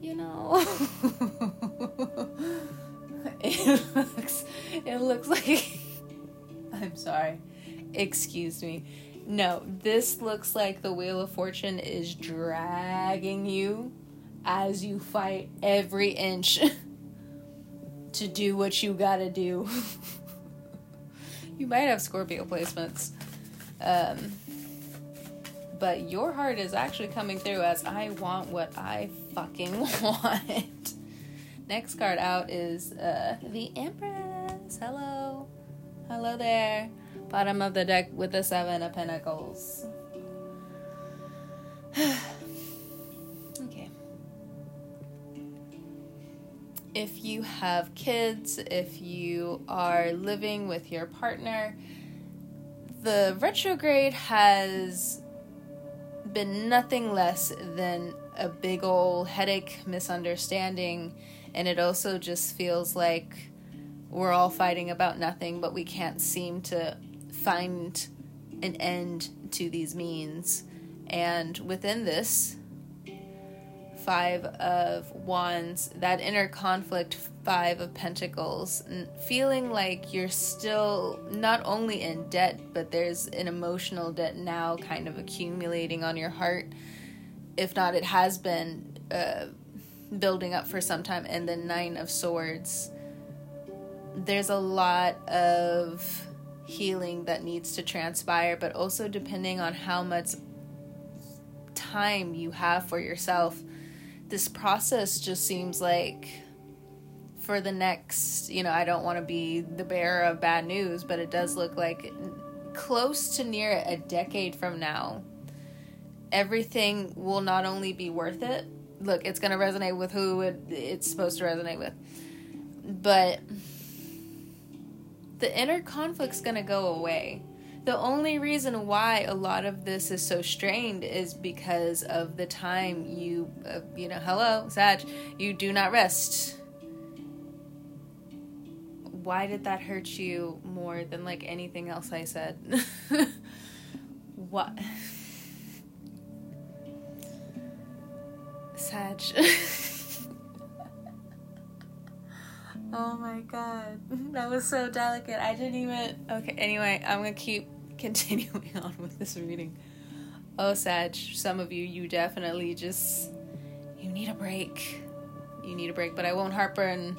You 0.00 0.14
know, 0.14 0.56
it 3.42 3.94
looks 3.94 4.46
it 4.72 5.02
looks 5.02 5.28
like 5.28 5.78
I'm 6.72 6.96
sorry. 6.96 7.42
Excuse 7.92 8.62
me 8.62 8.86
no, 9.26 9.62
this 9.66 10.22
looks 10.22 10.54
like 10.54 10.80
the 10.80 10.94
Wheel 10.94 11.20
of 11.20 11.30
Fortune 11.30 11.78
is 11.78 12.14
dragging 12.14 13.44
you 13.44 13.92
as 14.46 14.82
you 14.82 14.98
fight 14.98 15.50
every 15.62 16.08
inch 16.08 16.58
to 18.12 18.28
do 18.28 18.56
what 18.56 18.82
you 18.82 18.94
gotta 18.94 19.28
do. 19.28 19.68
You 21.58 21.66
might 21.66 21.80
have 21.80 22.00
Scorpio 22.00 22.44
placements. 22.44 23.10
Um, 23.80 24.32
but 25.78 26.08
your 26.08 26.32
heart 26.32 26.58
is 26.58 26.74
actually 26.74 27.08
coming 27.08 27.38
through 27.38 27.62
as 27.62 27.84
I 27.84 28.10
want 28.10 28.48
what 28.48 28.76
I 28.78 29.10
fucking 29.34 29.80
want. 30.02 30.94
Next 31.68 31.96
card 31.96 32.18
out 32.18 32.50
is 32.50 32.92
uh, 32.92 33.36
the 33.42 33.72
Empress. 33.76 34.78
Hello. 34.78 35.48
Hello 36.08 36.36
there. 36.36 36.88
Bottom 37.28 37.62
of 37.62 37.74
the 37.74 37.84
deck 37.84 38.10
with 38.12 38.32
the 38.32 38.42
Seven 38.42 38.82
of 38.82 38.92
Pentacles. 38.92 39.86
If 46.94 47.24
you 47.24 47.42
have 47.42 47.94
kids, 47.94 48.58
if 48.58 49.00
you 49.00 49.64
are 49.66 50.12
living 50.12 50.68
with 50.68 50.92
your 50.92 51.06
partner, 51.06 51.74
the 53.02 53.36
retrograde 53.40 54.12
has 54.12 55.22
been 56.32 56.68
nothing 56.68 57.12
less 57.12 57.52
than 57.76 58.14
a 58.36 58.48
big 58.48 58.84
old 58.84 59.28
headache, 59.28 59.78
misunderstanding, 59.86 61.14
and 61.54 61.66
it 61.66 61.78
also 61.78 62.18
just 62.18 62.56
feels 62.56 62.94
like 62.94 63.50
we're 64.10 64.32
all 64.32 64.50
fighting 64.50 64.90
about 64.90 65.18
nothing, 65.18 65.60
but 65.60 65.72
we 65.72 65.84
can't 65.84 66.20
seem 66.20 66.60
to 66.62 66.96
find 67.32 68.06
an 68.62 68.76
end 68.76 69.30
to 69.52 69.70
these 69.70 69.94
means. 69.94 70.64
And 71.06 71.58
within 71.58 72.04
this, 72.04 72.56
Five 74.04 74.44
of 74.44 75.10
Wands, 75.12 75.90
that 75.96 76.20
inner 76.20 76.48
conflict, 76.48 77.14
Five 77.44 77.80
of 77.80 77.92
Pentacles, 77.94 78.84
feeling 79.26 79.70
like 79.70 80.12
you're 80.12 80.28
still 80.28 81.20
not 81.30 81.60
only 81.64 82.02
in 82.02 82.28
debt, 82.28 82.60
but 82.72 82.90
there's 82.90 83.26
an 83.28 83.48
emotional 83.48 84.12
debt 84.12 84.36
now 84.36 84.76
kind 84.76 85.08
of 85.08 85.18
accumulating 85.18 86.04
on 86.04 86.16
your 86.16 86.30
heart. 86.30 86.66
If 87.56 87.74
not, 87.76 87.94
it 87.94 88.04
has 88.04 88.38
been 88.38 88.98
uh, 89.10 89.46
building 90.18 90.54
up 90.54 90.66
for 90.66 90.80
some 90.80 91.02
time. 91.02 91.26
And 91.28 91.48
the 91.48 91.56
Nine 91.56 91.96
of 91.96 92.10
Swords, 92.10 92.90
there's 94.14 94.50
a 94.50 94.56
lot 94.56 95.16
of 95.28 96.26
healing 96.66 97.24
that 97.24 97.42
needs 97.42 97.74
to 97.76 97.82
transpire, 97.82 98.56
but 98.56 98.74
also 98.74 99.08
depending 99.08 99.60
on 99.60 99.74
how 99.74 100.02
much 100.02 100.34
time 101.74 102.34
you 102.34 102.50
have 102.50 102.88
for 102.88 102.98
yourself, 102.98 103.60
this 104.32 104.48
process 104.48 105.20
just 105.20 105.46
seems 105.46 105.78
like 105.78 106.26
for 107.42 107.60
the 107.60 107.70
next, 107.70 108.50
you 108.50 108.62
know, 108.62 108.70
I 108.70 108.86
don't 108.86 109.04
want 109.04 109.18
to 109.18 109.22
be 109.22 109.60
the 109.60 109.84
bearer 109.84 110.22
of 110.22 110.40
bad 110.40 110.66
news, 110.66 111.04
but 111.04 111.18
it 111.18 111.30
does 111.30 111.54
look 111.54 111.76
like 111.76 112.14
close 112.72 113.36
to 113.36 113.44
near 113.44 113.82
a 113.84 113.98
decade 113.98 114.56
from 114.56 114.80
now, 114.80 115.22
everything 116.32 117.12
will 117.14 117.42
not 117.42 117.66
only 117.66 117.92
be 117.92 118.08
worth 118.08 118.42
it. 118.42 118.64
Look, 119.02 119.26
it's 119.26 119.38
going 119.38 119.50
to 119.50 119.58
resonate 119.58 119.98
with 119.98 120.12
who 120.12 120.40
it, 120.40 120.62
it's 120.70 121.10
supposed 121.10 121.36
to 121.36 121.44
resonate 121.44 121.78
with. 121.78 121.92
But 123.02 123.40
the 125.40 125.60
inner 125.60 125.82
conflict's 125.82 126.40
gonna 126.40 126.62
go 126.62 126.94
away. 126.94 127.42
The 127.84 127.98
only 127.98 128.38
reason 128.38 128.86
why 128.86 129.22
a 129.22 129.34
lot 129.34 129.64
of 129.64 129.84
this 129.84 130.10
is 130.10 130.24
so 130.24 130.40
strained 130.40 131.02
is 131.02 131.34
because 131.34 132.04
of 132.04 132.36
the 132.36 132.46
time 132.46 133.04
you, 133.06 133.50
uh, 133.66 133.80
you 133.96 134.08
know, 134.08 134.18
hello, 134.18 134.68
Sag, 134.68 135.02
you 135.38 135.52
do 135.52 135.72
not 135.72 135.90
rest. 135.90 136.58
Why 139.10 139.46
did 139.46 139.64
that 139.64 139.80
hurt 139.80 140.06
you 140.06 140.60
more 140.64 141.04
than 141.04 141.24
like 141.24 141.44
anything 141.44 141.88
else 141.88 142.12
I 142.12 142.24
said? 142.24 142.58
what? 144.36 144.78
Sag. 148.76 149.20
oh 152.92 153.16
my 153.16 153.40
god. 153.40 154.00
That 154.32 154.48
was 154.48 154.64
so 154.64 154.90
delicate. 154.90 155.40
I 155.40 155.54
didn't 155.54 155.74
even. 155.74 156.26
Okay, 156.30 156.54
anyway, 156.56 157.02
I'm 157.06 157.18
gonna 157.18 157.32
keep 157.32 157.68
continuing 157.98 158.70
on 158.82 158.94
with 158.98 159.18
this 159.18 159.36
reading. 159.36 159.76
Oh, 160.58 160.74
Sag, 160.74 161.14
some 161.14 161.60
of 161.60 161.72
you, 161.72 161.84
you 161.84 162.08
definitely 162.08 162.74
just. 162.74 163.30
You 164.00 164.10
need 164.10 164.28
a 164.28 164.34
break. 164.34 165.02
You 165.64 165.76
need 165.76 165.90
a 165.90 165.92
break, 165.92 166.16
but 166.16 166.24
I 166.24 166.32
won't 166.32 166.52
harper 166.52 166.82
and. 166.82 167.16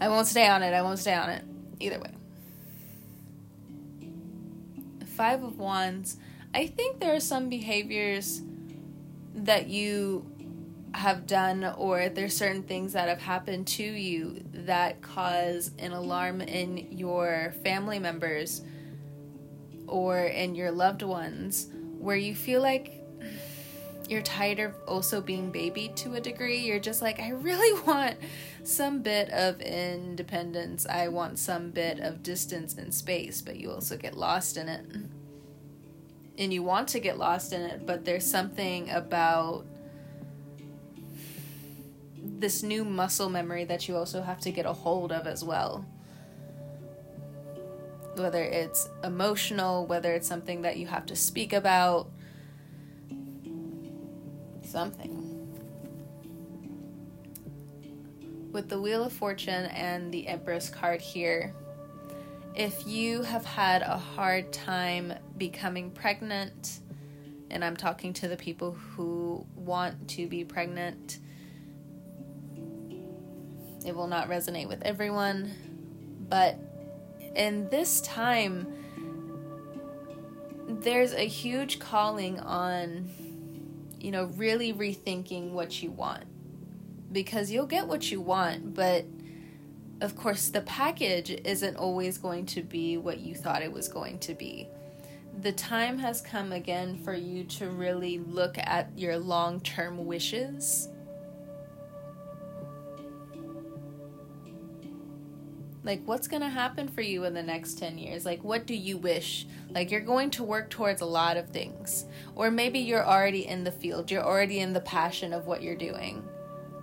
I 0.00 0.08
won't 0.08 0.26
stay 0.26 0.46
on 0.46 0.62
it. 0.62 0.74
I 0.74 0.82
won't 0.82 0.98
stay 0.98 1.14
on 1.14 1.30
it. 1.30 1.44
Either 1.80 1.98
way. 2.00 2.10
Five 5.06 5.42
of 5.42 5.58
Wands. 5.58 6.18
I 6.54 6.66
think 6.66 7.00
there 7.00 7.14
are 7.14 7.20
some 7.20 7.48
behaviors 7.48 8.42
that 9.34 9.68
you 9.68 10.26
have 10.96 11.26
done 11.26 11.62
or 11.76 12.08
there's 12.08 12.34
certain 12.34 12.62
things 12.62 12.94
that 12.94 13.08
have 13.08 13.20
happened 13.20 13.66
to 13.66 13.82
you 13.82 14.42
that 14.52 15.02
cause 15.02 15.70
an 15.78 15.92
alarm 15.92 16.40
in 16.40 16.90
your 16.90 17.54
family 17.62 17.98
members 17.98 18.62
or 19.86 20.24
in 20.24 20.54
your 20.54 20.70
loved 20.70 21.02
ones 21.02 21.68
where 21.98 22.16
you 22.16 22.34
feel 22.34 22.62
like 22.62 23.02
you're 24.08 24.22
tired 24.22 24.58
of 24.58 24.74
also 24.86 25.20
being 25.20 25.50
babied 25.50 25.96
to 25.96 26.14
a 26.14 26.20
degree. 26.20 26.60
You're 26.60 26.78
just 26.78 27.02
like, 27.02 27.20
I 27.20 27.30
really 27.30 27.80
want 27.86 28.16
some 28.62 29.02
bit 29.02 29.28
of 29.30 29.60
independence. 29.60 30.86
I 30.86 31.08
want 31.08 31.38
some 31.38 31.70
bit 31.70 32.00
of 32.00 32.22
distance 32.22 32.74
and 32.74 32.94
space, 32.94 33.42
but 33.42 33.56
you 33.56 33.70
also 33.70 33.96
get 33.96 34.16
lost 34.16 34.56
in 34.56 34.68
it. 34.68 34.86
And 36.38 36.52
you 36.52 36.62
want 36.62 36.88
to 36.88 37.00
get 37.00 37.18
lost 37.18 37.52
in 37.52 37.62
it, 37.62 37.86
but 37.86 38.04
there's 38.04 38.24
something 38.24 38.90
about 38.90 39.66
this 42.38 42.62
new 42.62 42.84
muscle 42.84 43.28
memory 43.28 43.64
that 43.64 43.88
you 43.88 43.96
also 43.96 44.22
have 44.22 44.40
to 44.40 44.50
get 44.50 44.66
a 44.66 44.72
hold 44.72 45.12
of 45.12 45.26
as 45.26 45.42
well. 45.42 45.84
Whether 48.16 48.42
it's 48.42 48.88
emotional, 49.04 49.86
whether 49.86 50.12
it's 50.12 50.28
something 50.28 50.62
that 50.62 50.76
you 50.76 50.86
have 50.86 51.06
to 51.06 51.16
speak 51.16 51.52
about, 51.52 52.10
something. 54.62 55.22
With 58.52 58.68
the 58.68 58.80
Wheel 58.80 59.04
of 59.04 59.12
Fortune 59.12 59.66
and 59.66 60.12
the 60.12 60.28
Empress 60.28 60.70
card 60.70 61.00
here, 61.00 61.54
if 62.54 62.86
you 62.86 63.20
have 63.22 63.44
had 63.44 63.82
a 63.82 63.98
hard 63.98 64.50
time 64.50 65.12
becoming 65.36 65.90
pregnant, 65.90 66.80
and 67.50 67.62
I'm 67.62 67.76
talking 67.76 68.14
to 68.14 68.28
the 68.28 68.36
people 68.36 68.72
who 68.72 69.46
want 69.54 70.08
to 70.08 70.26
be 70.26 70.42
pregnant, 70.42 71.18
it 73.86 73.94
will 73.94 74.08
not 74.08 74.28
resonate 74.28 74.68
with 74.68 74.82
everyone, 74.82 75.52
but 76.28 76.58
in 77.34 77.68
this 77.68 78.00
time, 78.00 78.72
there's 80.68 81.12
a 81.12 81.26
huge 81.26 81.78
calling 81.78 82.40
on, 82.40 83.08
you 84.00 84.10
know, 84.10 84.24
really 84.36 84.72
rethinking 84.72 85.52
what 85.52 85.82
you 85.82 85.90
want. 85.90 86.24
Because 87.12 87.50
you'll 87.50 87.66
get 87.66 87.86
what 87.86 88.10
you 88.10 88.20
want, 88.20 88.74
but 88.74 89.04
of 90.00 90.16
course, 90.16 90.48
the 90.48 90.60
package 90.62 91.30
isn't 91.44 91.76
always 91.76 92.18
going 92.18 92.46
to 92.46 92.62
be 92.62 92.96
what 92.96 93.20
you 93.20 93.34
thought 93.34 93.62
it 93.62 93.72
was 93.72 93.88
going 93.88 94.18
to 94.20 94.34
be. 94.34 94.68
The 95.40 95.52
time 95.52 95.98
has 95.98 96.20
come 96.20 96.52
again 96.52 96.98
for 96.98 97.14
you 97.14 97.44
to 97.44 97.70
really 97.70 98.18
look 98.18 98.58
at 98.58 98.90
your 98.96 99.18
long 99.18 99.60
term 99.60 100.06
wishes 100.06 100.88
Like, 105.86 106.02
what's 106.04 106.26
going 106.26 106.42
to 106.42 106.48
happen 106.48 106.88
for 106.88 107.00
you 107.00 107.22
in 107.26 107.32
the 107.32 107.44
next 107.44 107.78
10 107.78 107.96
years? 107.96 108.26
Like, 108.26 108.42
what 108.42 108.66
do 108.66 108.74
you 108.74 108.98
wish? 108.98 109.46
Like, 109.70 109.92
you're 109.92 110.00
going 110.00 110.30
to 110.32 110.42
work 110.42 110.68
towards 110.68 111.00
a 111.00 111.06
lot 111.06 111.36
of 111.36 111.50
things. 111.50 112.06
Or 112.34 112.50
maybe 112.50 112.80
you're 112.80 113.06
already 113.06 113.46
in 113.46 113.62
the 113.62 113.70
field, 113.70 114.10
you're 114.10 114.24
already 114.24 114.58
in 114.58 114.72
the 114.72 114.80
passion 114.80 115.32
of 115.32 115.46
what 115.46 115.62
you're 115.62 115.76
doing. 115.76 116.28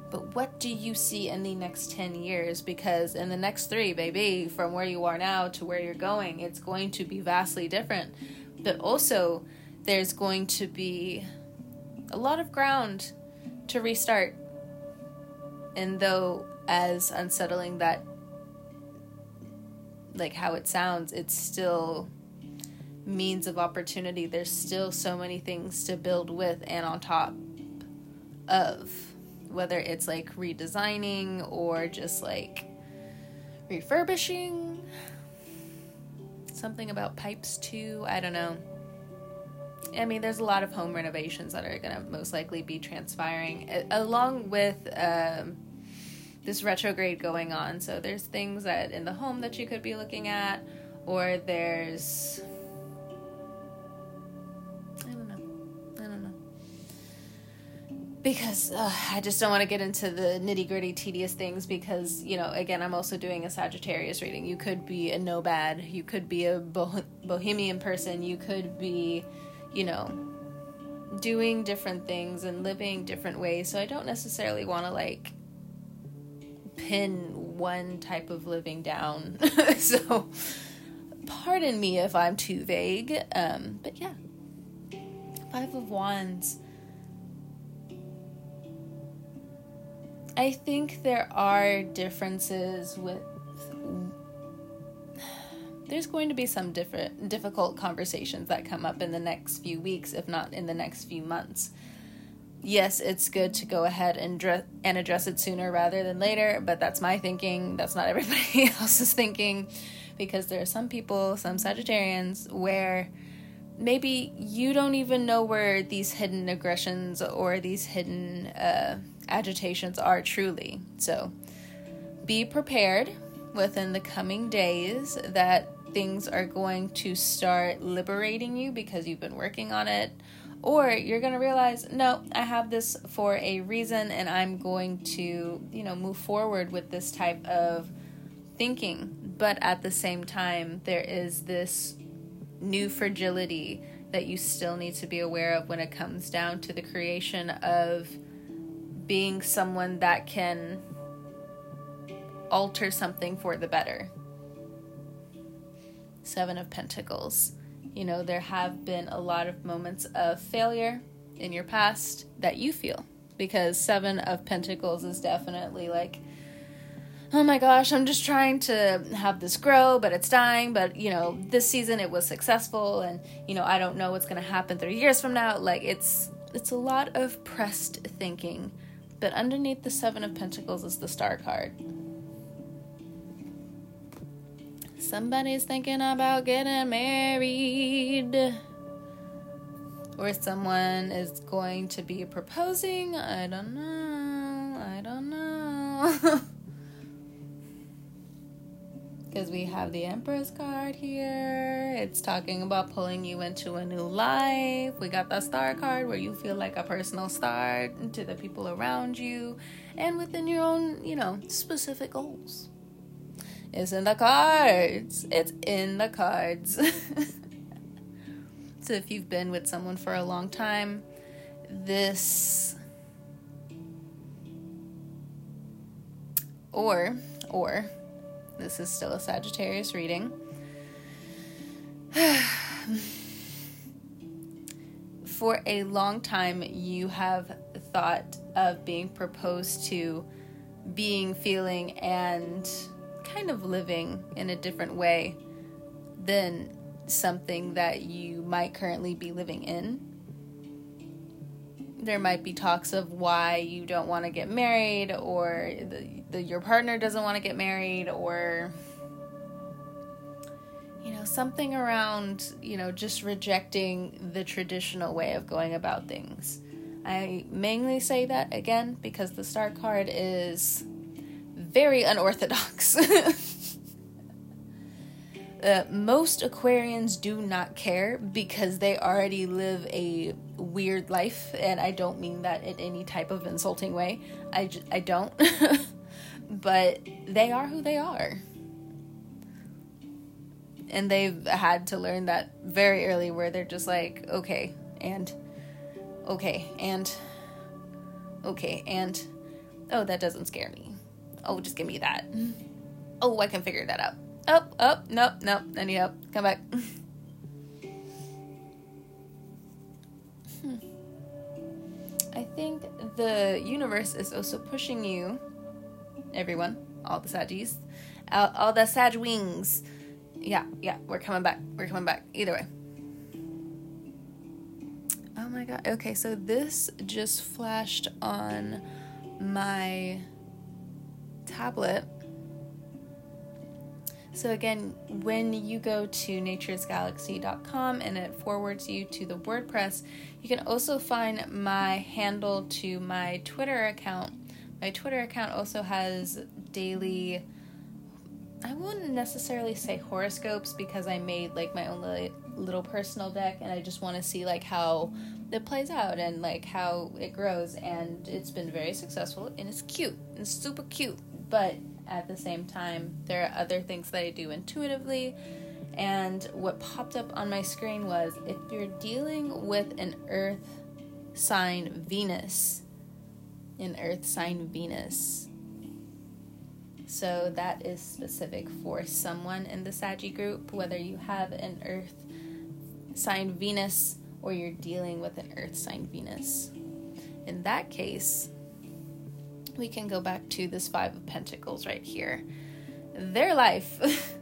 But 0.09 0.33
what 0.35 0.57
do 0.57 0.69
you 0.69 0.93
see 0.93 1.27
in 1.27 1.43
the 1.43 1.53
next 1.53 1.91
10 1.91 2.15
years? 2.15 2.61
Because 2.61 3.15
in 3.15 3.27
the 3.27 3.35
next 3.35 3.65
three, 3.65 3.91
baby, 3.91 4.47
from 4.47 4.71
where 4.71 4.85
you 4.85 5.03
are 5.03 5.17
now 5.17 5.49
to 5.49 5.65
where 5.65 5.81
you're 5.81 5.95
going, 5.95 6.39
it's 6.39 6.59
going 6.59 6.91
to 6.91 7.03
be 7.03 7.19
vastly 7.19 7.67
different. 7.67 8.13
But 8.61 8.79
also, 8.79 9.43
there's 9.83 10.13
going 10.13 10.47
to 10.47 10.67
be 10.67 11.25
a 12.11 12.17
lot 12.17 12.39
of 12.39 12.53
ground 12.53 13.11
to 13.67 13.81
restart. 13.81 14.33
And 15.75 15.99
though, 15.99 16.45
as 16.69 17.11
unsettling 17.11 17.79
that 17.79 18.05
like 20.13 20.33
how 20.33 20.53
it 20.53 20.67
sounds, 20.67 21.11
it's 21.11 21.33
still 21.33 22.09
means 23.05 23.47
of 23.47 23.57
opportunity. 23.57 24.25
There's 24.25 24.51
still 24.51 24.91
so 24.91 25.17
many 25.17 25.39
things 25.39 25.83
to 25.85 25.97
build 25.97 26.29
with 26.29 26.63
and 26.67 26.85
on 26.85 26.99
top 26.99 27.33
of 28.47 28.91
whether 29.49 29.79
it's 29.79 30.07
like 30.07 30.35
redesigning 30.35 31.49
or 31.51 31.87
just 31.87 32.23
like 32.23 32.65
refurbishing 33.69 34.83
something 36.51 36.89
about 36.89 37.15
pipes 37.15 37.57
too 37.57 38.03
i 38.07 38.19
don't 38.19 38.33
know 38.33 38.57
i 39.97 40.05
mean 40.05 40.21
there's 40.21 40.39
a 40.39 40.43
lot 40.43 40.63
of 40.63 40.71
home 40.71 40.93
renovations 40.93 41.53
that 41.53 41.65
are 41.65 41.77
going 41.79 41.95
to 41.95 42.01
most 42.09 42.33
likely 42.33 42.61
be 42.61 42.79
transpiring 42.79 43.69
along 43.91 44.49
with 44.49 44.77
um, 44.95 45.55
this 46.45 46.63
retrograde 46.63 47.19
going 47.21 47.53
on. 47.53 47.79
So 47.79 47.99
there's 47.99 48.23
things 48.23 48.63
that 48.63 48.91
in 48.91 49.05
the 49.05 49.13
home 49.13 49.41
that 49.41 49.57
you 49.57 49.65
could 49.65 49.81
be 49.81 49.95
looking 49.95 50.27
at, 50.27 50.61
or 51.05 51.37
there's 51.45 52.41
I 55.07 55.11
don't 55.11 55.27
know, 55.27 56.03
I 56.03 56.07
don't 56.07 56.23
know, 56.23 56.33
because 58.21 58.71
uh, 58.71 58.91
I 59.11 59.21
just 59.21 59.39
don't 59.39 59.51
want 59.51 59.61
to 59.61 59.67
get 59.67 59.81
into 59.81 60.09
the 60.09 60.39
nitty 60.41 60.67
gritty, 60.67 60.93
tedious 60.93 61.33
things. 61.33 61.65
Because 61.65 62.23
you 62.23 62.37
know, 62.37 62.51
again, 62.53 62.81
I'm 62.81 62.93
also 62.93 63.17
doing 63.17 63.45
a 63.45 63.49
Sagittarius 63.49 64.21
reading. 64.21 64.45
You 64.45 64.57
could 64.57 64.85
be 64.85 65.11
a 65.11 65.19
nomad, 65.19 65.81
you 65.83 66.03
could 66.03 66.27
be 66.27 66.45
a 66.45 66.59
boh- 66.59 67.03
bohemian 67.25 67.79
person, 67.79 68.21
you 68.21 68.37
could 68.37 68.77
be, 68.77 69.23
you 69.73 69.85
know. 69.85 70.29
Doing 71.19 71.63
different 71.63 72.07
things 72.07 72.43
and 72.43 72.63
living 72.63 73.05
different 73.05 73.37
ways, 73.37 73.69
so 73.69 73.79
I 73.79 73.85
don't 73.85 74.07
necessarily 74.07 74.65
want 74.65 74.87
to 74.87 74.91
like 74.91 75.31
pin 76.75 77.57
one 77.57 77.99
type 77.99 78.29
of 78.29 78.47
living 78.47 78.81
down. 78.81 79.37
so, 79.77 80.29
pardon 81.25 81.79
me 81.79 81.99
if 81.99 82.15
I'm 82.15 82.35
too 82.35 82.63
vague. 82.63 83.17
Um, 83.35 83.79
but 83.83 83.99
yeah, 83.99 84.13
Five 85.51 85.73
of 85.75 85.89
Wands. 85.89 86.59
I 90.35 90.51
think 90.51 91.03
there 91.03 91.29
are 91.31 91.83
differences 91.83 92.97
with. 92.97 93.21
There's 95.87 96.07
going 96.07 96.29
to 96.29 96.33
be 96.33 96.47
some 96.47 96.71
different 96.71 97.29
difficult 97.29 97.77
conversations 97.77 98.47
that 98.47 98.65
come 98.65 98.83
up 98.83 99.01
in 99.01 99.11
the 99.11 99.19
next 99.19 99.59
few 99.59 99.79
weeks, 99.79 100.13
if 100.13 100.27
not 100.27 100.53
in 100.53 100.65
the 100.65 100.73
next 100.73 101.05
few 101.05 101.21
months 101.21 101.69
yes, 102.63 102.99
it's 102.99 103.29
good 103.29 103.53
to 103.55 103.65
go 103.65 103.83
ahead 103.83 104.17
and 104.17 104.43
and 104.83 104.97
address 104.97 105.27
it 105.27 105.39
sooner 105.39 105.71
rather 105.71 106.03
than 106.03 106.19
later, 106.19 106.61
but 106.65 106.79
that's 106.79 107.01
my 107.01 107.19
thinking. 107.19 107.77
That's 107.77 107.95
not 107.95 108.07
everybody 108.13 108.71
else's 108.79 109.13
thinking 109.13 109.67
because 110.17 110.47
there 110.47 110.61
are 110.61 110.65
some 110.65 110.89
people, 110.89 111.37
some 111.37 111.57
Sagittarians 111.57 112.51
where 112.51 113.09
maybe 113.77 114.31
you 114.37 114.73
don't 114.73 114.95
even 114.95 115.25
know 115.25 115.43
where 115.43 115.83
these 115.83 116.13
hidden 116.13 116.49
aggressions 116.49 117.21
or 117.21 117.59
these 117.59 117.85
hidden 117.85 118.47
uh, 118.47 118.99
agitations 119.27 119.99
are 119.99 120.21
truly. 120.21 120.79
So 120.97 121.31
be 122.25 122.45
prepared 122.45 123.11
within 123.53 123.93
the 123.93 123.99
coming 123.99 124.49
days 124.49 125.17
that 125.25 125.69
things 125.93 126.27
are 126.27 126.45
going 126.45 126.89
to 126.89 127.15
start 127.15 127.81
liberating 127.81 128.57
you 128.57 128.71
because 128.71 129.07
you've 129.07 129.19
been 129.19 129.35
working 129.35 129.71
on 129.71 129.87
it 129.87 130.11
or 130.63 130.89
you're 130.89 131.19
going 131.19 131.33
to 131.33 131.39
realize 131.39 131.87
no 131.91 132.23
i 132.31 132.41
have 132.41 132.71
this 132.71 132.97
for 133.07 133.37
a 133.37 133.61
reason 133.61 134.09
and 134.09 134.27
i'm 134.27 134.57
going 134.57 134.97
to 135.03 135.61
you 135.71 135.83
know 135.83 135.95
move 135.95 136.17
forward 136.17 136.71
with 136.71 136.89
this 136.89 137.11
type 137.11 137.45
of 137.45 137.91
thinking 138.57 139.15
but 139.37 139.57
at 139.61 139.83
the 139.83 139.91
same 139.91 140.23
time 140.23 140.81
there 140.85 141.01
is 141.01 141.43
this 141.43 141.95
new 142.59 142.89
fragility 142.89 143.83
that 144.11 144.25
you 144.25 144.37
still 144.37 144.77
need 144.77 144.95
to 144.95 145.07
be 145.07 145.19
aware 145.19 145.55
of 145.55 145.67
when 145.67 145.79
it 145.79 145.91
comes 145.91 146.29
down 146.29 146.61
to 146.61 146.71
the 146.71 146.81
creation 146.81 147.49
of 147.49 148.07
being 149.07 149.41
someone 149.41 149.99
that 149.99 150.25
can 150.27 150.81
alter 152.49 152.91
something 152.91 153.35
for 153.35 153.57
the 153.57 153.67
better. 153.67 154.09
Seven 156.21 156.57
of 156.57 156.69
Pentacles. 156.69 157.53
You 157.93 158.05
know, 158.05 158.23
there 158.23 158.39
have 158.39 158.85
been 158.85 159.07
a 159.07 159.19
lot 159.19 159.47
of 159.47 159.63
moments 159.63 160.05
of 160.15 160.41
failure 160.41 161.01
in 161.37 161.53
your 161.53 161.63
past 161.63 162.25
that 162.39 162.57
you 162.57 162.73
feel 162.73 163.05
because 163.37 163.77
Seven 163.79 164.19
of 164.19 164.45
Pentacles 164.45 165.03
is 165.03 165.19
definitely 165.21 165.89
like, 165.89 166.19
oh 167.31 167.43
my 167.43 167.57
gosh, 167.57 167.91
I'm 167.91 168.05
just 168.05 168.25
trying 168.25 168.59
to 168.61 169.03
have 169.15 169.39
this 169.39 169.57
grow, 169.57 169.99
but 169.99 170.13
it's 170.13 170.29
dying. 170.29 170.73
But, 170.73 170.95
you 170.95 171.09
know, 171.09 171.37
this 171.49 171.69
season 171.69 171.99
it 171.99 172.11
was 172.11 172.25
successful, 172.25 173.01
and, 173.01 173.19
you 173.47 173.55
know, 173.55 173.63
I 173.63 173.79
don't 173.79 173.97
know 173.97 174.11
what's 174.11 174.25
going 174.25 174.41
to 174.41 174.47
happen 174.47 174.77
three 174.77 174.99
years 174.99 175.21
from 175.21 175.33
now. 175.33 175.57
Like, 175.57 175.83
it's. 175.83 176.29
It's 176.55 176.69
a 176.69 176.75
lot 176.75 177.09
of 177.15 177.43
pressed 177.43 178.05
thinking, 178.19 178.71
but 179.19 179.33
underneath 179.33 179.81
the 179.81 179.89
Seven 179.89 180.23
of 180.23 180.35
Pentacles 180.35 180.83
is 180.83 180.99
the 180.99 181.07
Star 181.07 181.37
card. 181.37 181.73
Somebody's 185.03 185.65
thinking 185.65 186.01
about 186.01 186.45
getting 186.45 186.89
married 186.89 188.55
or 190.17 190.33
someone 190.33 191.11
is 191.11 191.41
going 191.41 191.89
to 191.89 192.01
be 192.01 192.23
proposing. 192.23 193.13
I 193.13 193.47
don't 193.47 193.75
know. 193.75 194.81
I 194.81 195.01
don't 195.01 195.29
know. 195.29 196.41
Because 199.29 199.49
we 199.49 199.65
have 199.65 199.91
the 199.91 200.05
Empress 200.05 200.51
card 200.51 200.95
here. 200.95 201.95
It's 201.97 202.21
talking 202.21 202.61
about 202.61 202.93
pulling 202.93 203.25
you 203.25 203.41
into 203.41 203.73
a 203.75 203.83
new 203.83 204.03
life. 204.03 204.93
We 204.99 205.09
got 205.09 205.27
the 205.27 205.41
Star 205.41 205.73
card 205.73 206.07
where 206.07 206.17
you 206.17 206.35
feel 206.35 206.55
like 206.55 206.77
a 206.77 206.83
personal 206.83 207.29
star 207.29 207.89
to 208.11 208.23
the 208.23 208.35
people 208.35 208.67
around 208.67 209.17
you 209.17 209.57
and 209.97 210.19
within 210.19 210.45
your 210.45 210.61
own, 210.61 211.03
you 211.03 211.15
know, 211.15 211.39
specific 211.47 212.11
goals. 212.11 212.69
It's 213.73 213.91
in 213.91 214.03
the 214.03 214.15
cards. 214.15 215.25
It's 215.31 215.51
in 215.65 215.97
the 215.97 216.09
cards. 216.09 216.79
So 218.83 218.91
if 218.91 219.09
you've 219.09 219.29
been 219.29 219.49
with 219.49 219.65
someone 219.65 219.95
for 219.95 220.13
a 220.13 220.23
long 220.23 220.49
time, 220.49 221.03
this 221.69 222.75
or 226.73 227.15
or 227.49 227.89
this 228.59 228.81
is 228.81 228.89
still 228.89 229.13
a 229.13 229.21
Sagittarius 229.21 229.95
reading. 229.95 230.33
for 235.25 235.61
a 235.65 235.83
long 235.83 236.19
time 236.19 236.61
you 236.61 237.07
have 237.07 237.55
thought 237.93 238.37
of 238.57 238.83
being 238.83 239.07
proposed 239.07 239.85
to, 239.85 240.25
being, 240.93 241.33
feeling, 241.33 241.97
and 241.99 242.69
kind 243.33 243.49
of 243.49 243.65
living 243.65 244.23
in 244.35 244.49
a 244.49 244.55
different 244.55 244.93
way 244.95 245.35
than 246.23 246.77
something 247.07 247.73
that 247.73 248.01
you 248.01 248.41
might 248.43 248.73
currently 248.73 249.15
be 249.15 249.31
living 249.31 249.63
in. 249.63 249.99
There 251.99 252.19
might 252.19 252.43
be 252.43 252.53
talks 252.53 252.93
of 252.93 253.13
why 253.13 253.57
you 253.57 253.85
don't 253.85 254.07
want 254.07 254.25
to 254.25 254.31
get 254.31 254.49
married, 254.49 255.11
or 255.11 255.71
the, 255.79 256.23
the, 256.31 256.41
your 256.41 256.59
partner 256.59 256.97
doesn't 256.97 257.23
want 257.23 257.35
to 257.35 257.41
get 257.41 257.55
married, 257.55 258.09
or 258.09 258.73
you 261.03 261.11
know, 261.11 261.23
something 261.25 261.75
around, 261.75 262.53
you 262.61 262.77
know, 262.77 262.91
just 262.91 263.23
rejecting 263.23 264.31
the 264.33 264.43
traditional 264.43 265.13
way 265.13 265.33
of 265.33 265.47
going 265.47 265.75
about 265.75 266.07
things. 266.07 266.61
I 267.05 267.45
mainly 267.49 267.99
say 267.99 268.25
that 268.25 268.53
again 268.53 268.97
because 269.01 269.31
the 269.31 269.43
star 269.43 269.71
card 269.71 270.09
is 270.09 270.85
very 271.73 272.03
unorthodox. 272.03 272.97
Uh, 275.63 275.85
most 275.89 276.41
Aquarians 276.41 277.19
do 277.19 277.41
not 277.41 277.73
care 277.73 278.17
because 278.17 278.79
they 278.79 278.97
already 278.97 279.45
live 279.45 279.85
a 279.93 280.33
weird 280.57 281.09
life, 281.09 281.55
and 281.57 281.79
I 281.79 281.91
don't 281.91 282.19
mean 282.19 282.41
that 282.41 282.65
in 282.65 282.77
any 282.81 283.05
type 283.05 283.31
of 283.31 283.47
insulting 283.47 283.93
way. 283.93 284.19
I, 284.51 284.67
j- 284.67 284.83
I 284.91 284.99
don't. 284.99 285.31
but 286.49 286.99
they 287.25 287.53
are 287.53 287.65
who 287.65 287.81
they 287.81 287.95
are. 287.95 288.41
And 290.89 291.09
they've 291.09 291.47
had 291.47 291.87
to 291.87 291.97
learn 291.97 292.25
that 292.25 292.51
very 292.65 293.05
early 293.07 293.31
where 293.31 293.49
they're 293.49 293.63
just 293.63 293.87
like, 293.87 294.25
okay, 294.27 294.73
and 294.99 295.31
okay, 296.27 296.69
and 296.77 297.09
okay, 298.43 298.83
and 298.85 299.21
oh, 299.93 300.03
that 300.03 300.19
doesn't 300.19 300.47
scare 300.47 300.69
me. 300.71 300.92
Oh, 301.45 301.59
just 301.59 301.75
give 301.75 301.87
me 301.87 301.97
that. 301.99 302.25
Oh, 303.21 303.39
I 303.39 303.47
can 303.47 303.61
figure 303.61 303.85
that 303.85 303.99
out. 303.99 304.13
Oh, 304.47 304.65
oh, 304.79 304.99
nope, 305.09 305.33
nope. 305.41 305.61
I 305.77 305.83
need 305.85 305.93
help. 305.95 306.13
Come 306.33 306.43
back. 306.43 306.59
hmm. 310.61 310.75
I 312.35 312.43
think 312.55 312.81
the 313.15 313.61
universe 313.63 314.15
is 314.15 314.33
also 314.33 314.57
pushing 314.57 315.05
you, 315.05 315.39
everyone, 316.33 316.77
all 317.05 317.19
the 317.19 317.29
Saggies, 317.29 317.75
all, 318.31 318.51
all 318.55 318.73
the 318.73 318.85
Sag 318.85 319.15
wings. 319.15 319.83
Yeah, 320.35 320.65
yeah, 320.81 320.97
we're 321.07 321.19
coming 321.19 321.43
back. 321.43 321.59
We're 321.77 321.87
coming 321.87 322.05
back. 322.05 322.25
Either 322.33 322.53
way. 322.53 322.65
Oh 325.37 325.49
my 325.49 325.63
god. 325.63 325.87
Okay, 325.87 326.13
so 326.13 326.35
this 326.35 326.89
just 327.05 327.41
flashed 327.43 328.07
on 328.21 328.81
my 329.39 330.19
tablet 331.63 332.05
so, 334.35 334.49
again, 334.49 334.95
when 335.21 335.53
you 335.53 335.77
go 335.77 336.07
to 336.07 336.41
naturesgalaxy.com 336.41 338.01
and 338.01 338.17
it 338.17 338.33
forwards 338.33 338.89
you 338.89 339.05
to 339.05 339.27
the 339.27 339.37
WordPress, 339.37 340.01
you 340.41 340.49
can 340.49 340.65
also 340.65 340.97
find 340.97 341.45
my 341.51 341.97
handle 341.97 342.63
to 342.63 342.99
my 342.99 343.41
Twitter 343.45 343.85
account. 343.85 344.33
My 344.81 344.89
Twitter 344.89 345.19
account 345.19 345.51
also 345.51 345.83
has 345.83 346.41
daily, 346.71 347.45
I 348.65 348.73
wouldn't 348.73 349.11
necessarily 349.11 349.75
say 349.75 349.97
horoscopes 349.97 350.73
because 350.73 351.05
I 351.05 351.19
made 351.19 351.53
like 351.53 351.75
my 351.75 351.87
own 351.87 352.31
little 352.55 352.83
personal 352.83 353.29
deck 353.29 353.59
and 353.61 353.71
I 353.71 353.81
just 353.81 354.01
want 354.01 354.17
to 354.17 354.23
see 354.23 354.47
like 354.47 354.63
how 354.63 355.13
it 355.51 355.63
plays 355.63 355.91
out 355.91 356.17
and 356.17 356.41
like 356.41 356.65
how 356.65 357.11
it 357.19 357.33
grows. 357.33 357.75
And 357.75 358.27
it's 358.27 358.49
been 358.49 358.71
very 358.71 358.93
successful 358.93 359.53
and 359.59 359.69
it's 359.69 359.83
cute 359.83 360.17
and 360.37 360.47
super 360.47 360.83
cute. 360.89 361.19
But 361.53 361.75
at 362.07 362.27
the 362.27 362.35
same 362.35 362.65
time. 362.65 363.15
There 363.25 363.43
are 363.43 363.53
other 363.55 363.79
things 363.79 364.09
that 364.09 364.23
I 364.23 364.31
do 364.31 364.49
intuitively. 364.49 365.35
And 365.93 366.43
what 366.53 366.79
popped 366.79 367.15
up 367.15 367.31
on 367.37 367.47
my 367.47 367.61
screen 367.61 368.07
was 368.07 368.33
if 368.47 368.57
you're 368.71 368.87
dealing 368.99 369.67
with 369.67 369.93
an 369.99 370.15
earth 370.29 370.81
sign 371.35 372.05
Venus, 372.07 372.81
an 373.77 373.95
earth 374.01 374.25
sign 374.25 374.67
Venus. 374.69 375.47
So 377.05 377.51
that 377.55 377.85
is 377.85 378.01
specific 378.01 378.67
for 378.81 379.05
someone 379.05 379.67
in 379.67 379.83
the 379.83 379.91
Saggy 379.91 380.31
group, 380.31 380.73
whether 380.73 380.97
you 380.97 381.17
have 381.17 381.51
an 381.51 381.83
earth 381.85 382.15
sign 383.13 383.53
Venus 383.53 384.17
or 384.41 384.53
you're 384.53 384.71
dealing 384.71 385.21
with 385.21 385.37
an 385.37 385.53
earth 385.57 385.75
sign 385.75 386.07
Venus. 386.07 386.71
In 387.45 387.61
that 387.61 387.91
case, 387.91 388.49
we 389.77 389.87
can 389.87 390.07
go 390.07 390.21
back 390.21 390.47
to 390.49 390.67
this 390.67 390.87
Five 390.87 391.15
of 391.15 391.25
Pentacles 391.25 391.85
right 391.85 392.03
here. 392.03 392.43
Their 393.15 393.53
life 393.55 394.35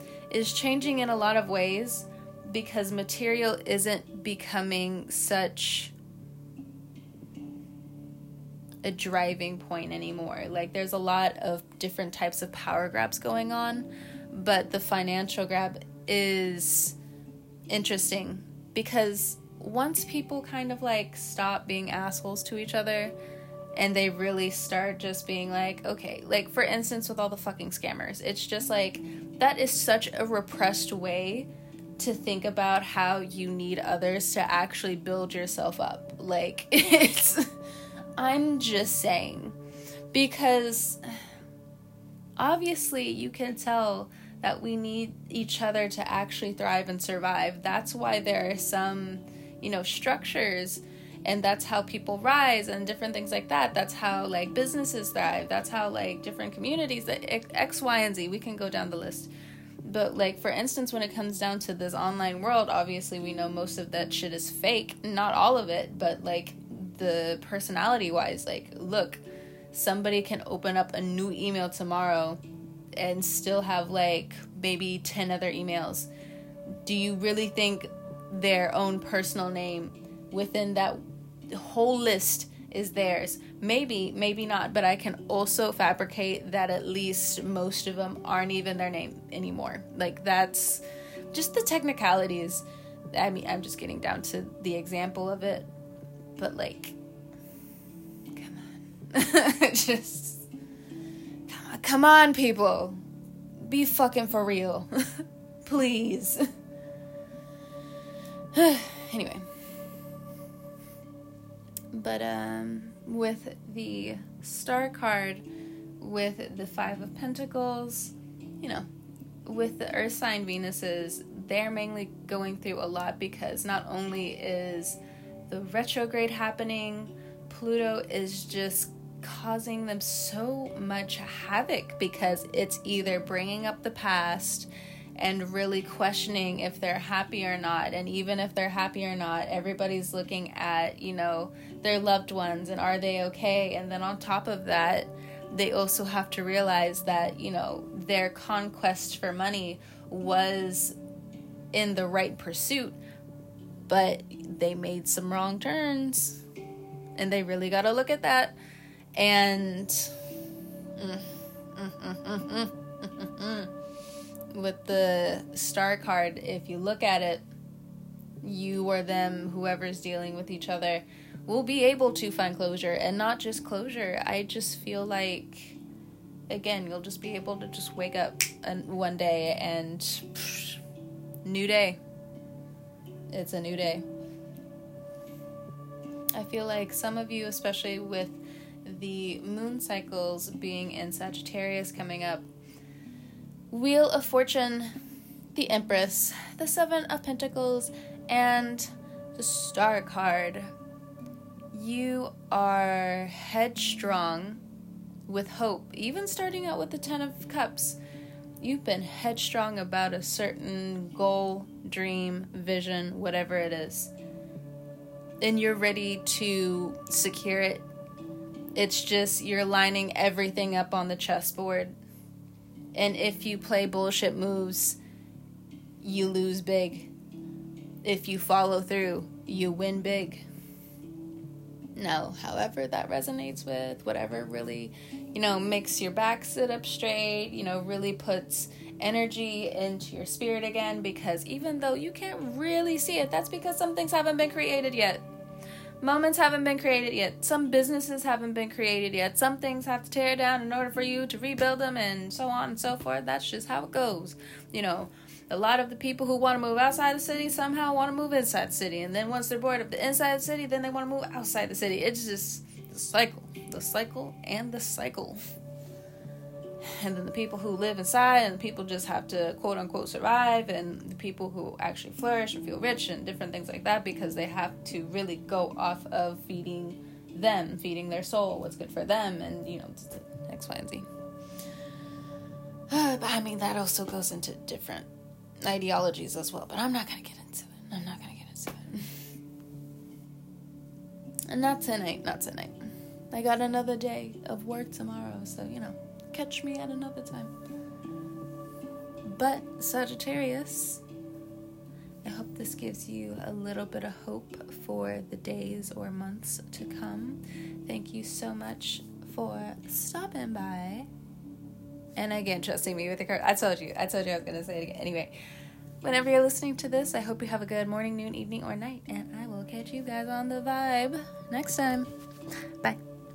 is 0.30 0.52
changing 0.52 1.00
in 1.00 1.08
a 1.08 1.16
lot 1.16 1.36
of 1.36 1.48
ways 1.48 2.06
because 2.52 2.92
material 2.92 3.58
isn't 3.66 4.22
becoming 4.22 5.10
such 5.10 5.92
a 8.84 8.90
driving 8.90 9.58
point 9.58 9.92
anymore. 9.92 10.44
Like 10.48 10.72
there's 10.72 10.92
a 10.92 10.98
lot 10.98 11.36
of 11.38 11.62
different 11.78 12.14
types 12.14 12.42
of 12.42 12.52
power 12.52 12.88
grabs 12.88 13.18
going 13.18 13.52
on, 13.52 13.92
but 14.32 14.70
the 14.70 14.80
financial 14.80 15.46
grab 15.46 15.84
is 16.06 16.94
interesting 17.68 18.42
because 18.72 19.36
once 19.58 20.04
people 20.04 20.40
kind 20.42 20.72
of 20.72 20.82
like 20.82 21.16
stop 21.16 21.66
being 21.66 21.90
assholes 21.90 22.42
to 22.44 22.58
each 22.58 22.74
other, 22.74 23.12
and 23.78 23.94
they 23.94 24.10
really 24.10 24.50
start 24.50 24.98
just 24.98 25.24
being 25.26 25.50
like, 25.50 25.86
okay, 25.86 26.22
like 26.26 26.50
for 26.50 26.64
instance, 26.64 27.08
with 27.08 27.20
all 27.20 27.28
the 27.28 27.36
fucking 27.36 27.70
scammers, 27.70 28.20
it's 28.20 28.44
just 28.44 28.68
like 28.68 29.00
that 29.38 29.58
is 29.58 29.70
such 29.70 30.10
a 30.12 30.26
repressed 30.26 30.92
way 30.92 31.46
to 31.98 32.12
think 32.12 32.44
about 32.44 32.82
how 32.82 33.18
you 33.18 33.48
need 33.48 33.78
others 33.78 34.34
to 34.34 34.52
actually 34.52 34.96
build 34.96 35.32
yourself 35.32 35.80
up. 35.80 36.14
Like, 36.18 36.66
it's, 36.72 37.48
I'm 38.18 38.58
just 38.58 39.00
saying, 39.00 39.52
because 40.12 40.98
obviously 42.36 43.08
you 43.08 43.30
can 43.30 43.54
tell 43.54 44.10
that 44.42 44.60
we 44.60 44.76
need 44.76 45.14
each 45.28 45.62
other 45.62 45.88
to 45.88 46.12
actually 46.12 46.52
thrive 46.52 46.88
and 46.88 47.00
survive. 47.00 47.62
That's 47.62 47.94
why 47.94 48.20
there 48.20 48.50
are 48.50 48.56
some, 48.56 49.20
you 49.60 49.70
know, 49.70 49.84
structures 49.84 50.80
and 51.28 51.42
that's 51.42 51.66
how 51.66 51.82
people 51.82 52.16
rise 52.20 52.68
and 52.68 52.86
different 52.86 53.12
things 53.12 53.30
like 53.30 53.48
that. 53.48 53.74
That's 53.74 53.92
how 53.92 54.24
like 54.24 54.54
businesses 54.54 55.10
thrive. 55.10 55.50
That's 55.50 55.68
how 55.68 55.90
like 55.90 56.22
different 56.22 56.54
communities 56.54 57.04
that 57.04 57.22
X, 57.30 57.82
Y, 57.82 57.98
and 57.98 58.16
Z. 58.16 58.28
We 58.28 58.38
can 58.38 58.56
go 58.56 58.70
down 58.70 58.88
the 58.88 58.96
list. 58.96 59.30
But 59.84 60.16
like 60.16 60.40
for 60.40 60.50
instance, 60.50 60.90
when 60.90 61.02
it 61.02 61.14
comes 61.14 61.38
down 61.38 61.58
to 61.60 61.74
this 61.74 61.92
online 61.92 62.40
world, 62.40 62.70
obviously 62.70 63.20
we 63.20 63.34
know 63.34 63.46
most 63.46 63.76
of 63.76 63.90
that 63.90 64.10
shit 64.10 64.32
is 64.32 64.48
fake. 64.50 65.04
Not 65.04 65.34
all 65.34 65.58
of 65.58 65.68
it, 65.68 65.98
but 65.98 66.24
like 66.24 66.54
the 66.96 67.38
personality 67.42 68.10
wise, 68.10 68.46
like 68.46 68.70
look, 68.72 69.18
somebody 69.70 70.22
can 70.22 70.42
open 70.46 70.78
up 70.78 70.94
a 70.94 71.00
new 71.02 71.30
email 71.30 71.68
tomorrow 71.68 72.38
and 72.96 73.22
still 73.22 73.60
have 73.60 73.90
like 73.90 74.32
maybe 74.62 74.98
10 75.04 75.30
other 75.30 75.52
emails. 75.52 76.06
Do 76.86 76.94
you 76.94 77.16
really 77.16 77.50
think 77.50 77.86
their 78.32 78.74
own 78.74 78.98
personal 78.98 79.50
name 79.50 79.92
within 80.30 80.74
that 80.74 80.96
whole 81.56 81.98
list 81.98 82.50
is 82.70 82.92
theirs? 82.92 83.38
Maybe, 83.60 84.12
maybe 84.12 84.46
not, 84.46 84.72
but 84.72 84.84
I 84.84 84.96
can 84.96 85.24
also 85.28 85.72
fabricate 85.72 86.52
that 86.52 86.70
at 86.70 86.86
least 86.86 87.42
most 87.42 87.86
of 87.86 87.96
them 87.96 88.20
aren't 88.24 88.52
even 88.52 88.76
their 88.76 88.90
name 88.90 89.20
anymore. 89.32 89.82
Like 89.96 90.24
that's 90.24 90.82
just 91.32 91.54
the 91.54 91.62
technicalities. 91.62 92.62
I 93.16 93.30
mean, 93.30 93.46
I'm 93.48 93.62
just 93.62 93.78
getting 93.78 94.00
down 94.00 94.22
to 94.22 94.46
the 94.62 94.74
example 94.74 95.28
of 95.30 95.42
it, 95.42 95.66
but 96.36 96.56
like, 96.56 96.92
come 98.36 98.58
on, 99.14 99.70
just 99.74 100.50
come 101.48 101.72
on, 101.72 101.78
come 101.80 102.04
on, 102.04 102.34
people, 102.34 102.94
be 103.68 103.84
fucking 103.84 104.28
for 104.28 104.44
real, 104.44 104.88
please. 105.64 106.46
anyway, 109.12 109.40
but 112.02 112.22
um, 112.22 112.92
with 113.06 113.54
the 113.74 114.16
star 114.42 114.88
card, 114.88 115.42
with 115.98 116.56
the 116.56 116.66
five 116.66 117.00
of 117.00 117.14
pentacles, 117.14 118.12
you 118.60 118.68
know, 118.68 118.84
with 119.46 119.78
the 119.78 119.92
earth 119.94 120.12
sign 120.12 120.46
Venuses, 120.46 121.24
they're 121.46 121.70
mainly 121.70 122.10
going 122.26 122.56
through 122.56 122.80
a 122.80 122.86
lot 122.86 123.18
because 123.18 123.64
not 123.64 123.86
only 123.88 124.32
is 124.32 124.96
the 125.50 125.62
retrograde 125.62 126.30
happening, 126.30 127.16
Pluto 127.48 128.02
is 128.10 128.44
just 128.44 128.90
causing 129.22 129.86
them 129.86 130.00
so 130.00 130.70
much 130.78 131.16
havoc 131.16 131.98
because 131.98 132.46
it's 132.52 132.78
either 132.84 133.18
bringing 133.18 133.66
up 133.66 133.82
the 133.82 133.90
past 133.90 134.70
and 135.18 135.52
really 135.52 135.82
questioning 135.82 136.60
if 136.60 136.80
they're 136.80 136.98
happy 136.98 137.44
or 137.44 137.58
not. 137.58 137.92
And 137.92 138.08
even 138.08 138.38
if 138.38 138.54
they're 138.54 138.68
happy 138.68 139.04
or 139.04 139.16
not, 139.16 139.48
everybody's 139.48 140.14
looking 140.14 140.52
at, 140.52 141.02
you 141.02 141.12
know, 141.12 141.52
their 141.82 141.98
loved 141.98 142.30
ones 142.30 142.68
and 142.68 142.80
are 142.80 142.98
they 142.98 143.22
okay? 143.24 143.74
And 143.74 143.90
then 143.90 144.02
on 144.02 144.18
top 144.18 144.46
of 144.46 144.66
that, 144.66 145.08
they 145.54 145.72
also 145.72 146.04
have 146.04 146.30
to 146.30 146.44
realize 146.44 147.02
that, 147.02 147.40
you 147.40 147.50
know, 147.50 147.84
their 147.94 148.30
conquest 148.30 149.18
for 149.18 149.32
money 149.32 149.80
was 150.08 150.94
in 151.72 151.94
the 151.94 152.06
right 152.06 152.38
pursuit, 152.38 152.94
but 153.88 154.22
they 154.30 154.74
made 154.74 155.08
some 155.08 155.32
wrong 155.32 155.58
turns. 155.58 156.44
And 157.16 157.32
they 157.32 157.42
really 157.42 157.70
got 157.70 157.82
to 157.82 157.92
look 157.92 158.10
at 158.10 158.22
that. 158.22 158.56
And 159.16 159.88
mm, 159.88 161.20
mm, 161.76 162.70
mm, 163.40 163.68
with 164.60 164.84
the 164.86 165.44
star 165.54 165.96
card, 165.96 166.38
if 166.38 166.68
you 166.68 166.78
look 166.78 167.02
at 167.02 167.22
it, 167.22 167.40
you 168.42 168.84
or 168.88 169.02
them, 169.02 169.50
whoever's 169.50 170.00
dealing 170.00 170.36
with 170.36 170.50
each 170.50 170.68
other, 170.68 171.02
will 171.46 171.62
be 171.62 171.84
able 171.84 172.12
to 172.12 172.30
find 172.30 172.56
closure 172.56 172.92
and 172.92 173.16
not 173.16 173.38
just 173.38 173.64
closure. 173.64 174.22
I 174.26 174.42
just 174.42 174.80
feel 174.80 175.06
like 175.06 175.78
again, 176.50 176.86
you'll 176.86 177.00
just 177.00 177.20
be 177.20 177.34
able 177.34 177.56
to 177.56 177.66
just 177.68 177.94
wake 177.94 178.16
up 178.16 178.42
one 178.86 179.16
day 179.16 179.56
and 179.60 180.04
new 181.44 181.66
day. 181.66 181.98
It's 183.30 183.52
a 183.52 183.60
new 183.60 183.76
day. 183.76 184.02
I 186.34 186.44
feel 186.44 186.66
like 186.66 186.92
some 186.92 187.18
of 187.18 187.30
you, 187.30 187.46
especially 187.46 187.98
with 187.98 188.30
the 189.00 189.40
moon 189.40 189.80
cycles 189.80 190.50
being 190.50 190.92
in 190.92 191.12
Sagittarius 191.12 191.92
coming 191.92 192.24
up, 192.24 192.42
Wheel 193.70 194.08
of 194.08 194.24
Fortune, 194.24 194.84
the 195.54 195.70
Empress, 195.70 196.32
the 196.56 196.66
Seven 196.66 197.04
of 197.06 197.22
Pentacles, 197.22 197.90
and 198.28 198.88
the 199.36 199.42
Star 199.42 200.02
card 200.02 200.64
you 201.80 202.32
are 202.50 203.26
headstrong 203.26 204.58
with 205.26 205.48
hope, 205.48 205.88
even 205.94 206.26
starting 206.26 206.66
out 206.66 206.78
with 206.78 206.90
the 206.90 206.98
Ten 206.98 207.22
of 207.22 207.48
Cups. 207.48 207.96
You've 208.60 208.82
been 208.82 209.02
headstrong 209.02 209.78
about 209.78 210.12
a 210.12 210.22
certain 210.22 211.10
goal, 211.10 211.66
dream, 211.88 212.46
vision, 212.52 213.20
whatever 213.20 213.56
it 213.56 213.72
is. 213.72 214.10
And 215.40 215.60
you're 215.60 215.76
ready 215.76 216.20
to 216.24 216.98
secure 217.10 217.60
it. 217.60 217.80
It's 218.74 219.02
just 219.04 219.44
you're 219.44 219.64
lining 219.64 220.16
everything 220.16 220.74
up 220.74 220.94
on 220.94 221.06
the 221.06 221.16
chessboard. 221.16 221.94
And 222.98 223.16
if 223.16 223.46
you 223.46 223.56
play 223.56 223.86
bullshit 223.86 224.36
moves, 224.36 224.96
you 226.02 226.28
lose 226.28 226.60
big. 226.60 227.10
If 228.04 228.28
you 228.28 228.38
follow 228.38 228.82
through, 228.82 229.26
you 229.46 229.72
win 229.72 230.02
big 230.02 230.44
no, 231.98 232.34
however 232.42 232.86
that 232.86 233.10
resonates 233.10 233.66
with, 233.66 234.06
whatever 234.06 234.44
really, 234.44 234.92
you 235.34 235.40
know, 235.40 235.58
makes 235.58 236.00
your 236.00 236.12
back 236.12 236.44
sit 236.44 236.70
up 236.70 236.86
straight, 236.86 237.50
you 237.50 237.64
know, 237.64 237.80
really 237.80 238.12
puts 238.12 238.68
energy 239.00 239.70
into 239.70 240.16
your 240.16 240.26
spirit 240.26 240.64
again 240.64 241.02
because 241.02 241.44
even 241.46 241.80
though 241.80 241.94
you 241.94 242.12
can't 242.12 242.38
really 242.56 242.98
see 242.98 243.18
it, 243.18 243.30
that's 243.30 243.48
because 243.48 243.76
some 243.76 243.94
things 243.94 244.12
haven't 244.12 244.36
been 244.36 244.50
created 244.50 244.94
yet. 244.94 245.20
Moments 246.00 246.38
haven't 246.38 246.62
been 246.62 246.78
created 246.78 247.12
yet. 247.12 247.44
Some 247.44 247.70
businesses 247.70 248.22
haven't 248.22 248.52
been 248.52 248.70
created 248.70 249.14
yet. 249.14 249.36
Some 249.36 249.56
things 249.56 249.84
have 249.86 250.04
to 250.04 250.10
tear 250.10 250.36
down 250.36 250.62
in 250.62 250.72
order 250.72 250.90
for 250.90 251.02
you 251.02 251.26
to 251.26 251.38
rebuild 251.38 251.80
them 251.80 251.96
and 251.96 252.32
so 252.32 252.48
on 252.48 252.70
and 252.70 252.80
so 252.80 252.96
forth. 252.96 253.26
That's 253.26 253.50
just 253.50 253.66
how 253.66 253.84
it 253.84 253.90
goes. 253.90 254.36
You 254.72 254.82
know, 254.82 255.08
a 255.50 255.56
lot 255.56 255.80
of 255.80 255.90
the 255.90 255.96
people 255.96 256.26
who 256.26 256.36
want 256.36 256.54
to 256.54 256.60
move 256.60 256.78
outside 256.78 257.16
the 257.16 257.20
city 257.20 257.48
somehow 257.48 257.94
want 257.94 258.10
to 258.10 258.16
move 258.16 258.32
inside 258.32 258.68
the 258.68 258.74
city. 258.74 259.02
And 259.02 259.12
then 259.12 259.28
once 259.28 259.48
they're 259.48 259.58
bored 259.58 259.80
of 259.80 259.90
the 259.90 260.06
inside 260.06 260.36
the 260.36 260.42
city, 260.42 260.66
then 260.66 260.82
they 260.82 260.90
want 260.90 261.08
to 261.08 261.14
move 261.14 261.24
outside 261.34 261.68
the 261.68 261.74
city. 261.74 262.04
It's 262.04 262.26
just 262.26 262.62
the 262.92 262.98
cycle, 262.98 263.42
the 263.70 263.80
cycle, 263.80 264.36
and 264.44 264.70
the 264.70 264.80
cycle. 264.80 265.36
And 267.04 267.16
then 267.16 267.24
the 267.26 267.32
people 267.32 267.58
who 267.58 267.70
live 267.70 267.98
inside 267.98 268.40
and 268.40 268.54
the 268.54 268.58
people 268.58 268.84
just 268.84 269.06
have 269.06 269.26
to 269.28 269.54
quote 269.60 269.78
unquote 269.78 270.08
survive, 270.08 270.68
and 270.68 271.00
the 271.02 271.14
people 271.14 271.50
who 271.50 271.76
actually 271.80 272.12
flourish 272.12 272.54
and 272.54 272.64
feel 272.64 272.80
rich 272.80 273.08
and 273.08 273.24
different 273.24 273.52
things 273.52 273.68
like 273.68 273.84
that 273.84 274.04
because 274.04 274.34
they 274.34 274.46
have 274.46 274.72
to 274.84 275.04
really 275.06 275.36
go 275.36 275.74
off 275.76 276.04
of 276.06 276.38
feeding 276.46 277.04
them, 277.34 277.78
feeding 277.78 278.08
their 278.08 278.22
soul, 278.22 278.60
what's 278.60 278.76
good 278.76 278.90
for 278.90 279.04
them, 279.04 279.40
and 279.40 279.68
you 279.68 279.78
know, 279.78 279.90
X, 280.50 280.68
Y, 280.68 280.74
and 280.76 280.88
Z. 280.88 281.02
But 283.20 283.30
I 283.30 283.40
mean, 283.40 283.58
that 283.58 283.76
also 283.76 284.04
goes 284.04 284.32
into 284.32 284.54
different 284.54 285.06
ideologies 285.66 286.36
as 286.36 286.52
well, 286.52 286.66
but 286.68 286.78
I'm 286.78 286.92
not 286.92 287.06
going 287.06 287.22
to 287.22 287.28
get 287.30 287.38
into 287.38 287.64
it. 287.64 287.94
I'm 287.94 288.04
not 288.04 288.18
going 288.18 288.30
to 288.30 288.36
get 288.36 288.48
into 288.48 288.70
it. 288.70 289.02
and 291.50 291.60
not 291.60 291.82
tonight, 291.82 292.24
not 292.24 292.40
tonight. 292.40 292.70
I 293.32 293.42
got 293.42 293.60
another 293.60 293.96
day 293.96 294.34
of 294.46 294.64
work 294.64 294.90
tomorrow, 294.90 295.40
so 295.44 295.64
you 295.64 295.80
know, 295.80 295.94
catch 296.38 296.62
me 296.62 296.76
at 296.76 296.88
another 296.88 297.20
time. 297.20 297.48
But 299.38 299.60
Sagittarius, 299.82 301.00
I 302.24 302.28
hope 302.28 302.56
this 302.56 302.76
gives 302.76 303.08
you 303.08 303.36
a 303.44 303.52
little 303.52 303.86
bit 303.86 304.04
of 304.04 304.12
hope 304.24 304.54
for 304.86 305.20
the 305.30 305.36
days 305.36 305.90
or 305.90 306.12
months 306.12 306.60
to 306.70 306.84
come. 306.84 307.42
Thank 307.88 308.14
you 308.14 308.22
so 308.22 308.54
much 308.54 309.02
for 309.34 309.74
stopping 309.88 310.52
by 310.52 311.06
and 312.16 312.32
again 312.32 312.62
trusting 312.62 312.96
me 312.96 313.08
with 313.08 313.18
the 313.18 313.24
card. 313.24 313.40
I 313.42 313.54
told 313.54 313.80
you, 313.80 313.92
I 313.96 314.06
told 314.06 314.24
you 314.24 314.30
I 314.30 314.36
was 314.36 314.44
gonna 314.44 314.62
say 314.62 314.78
it 314.78 314.82
again. 314.84 314.96
Anyway, 315.00 315.32
whenever 316.02 316.30
you're 316.30 316.42
listening 316.42 316.76
to 316.76 316.88
this, 316.88 317.16
I 317.16 317.20
hope 317.20 317.42
you 317.42 317.48
have 317.48 317.62
a 317.62 317.66
good 317.66 317.88
morning, 317.88 318.14
noon, 318.14 318.36
evening, 318.36 318.62
or 318.62 318.76
night, 318.76 319.02
and 319.08 319.34
I 319.34 319.48
will 319.48 319.64
catch 319.64 319.90
you 319.90 320.02
guys 320.02 320.28
on 320.28 320.48
the 320.48 320.60
vibe 320.60 321.20
next 321.50 321.74
time. 321.74 322.06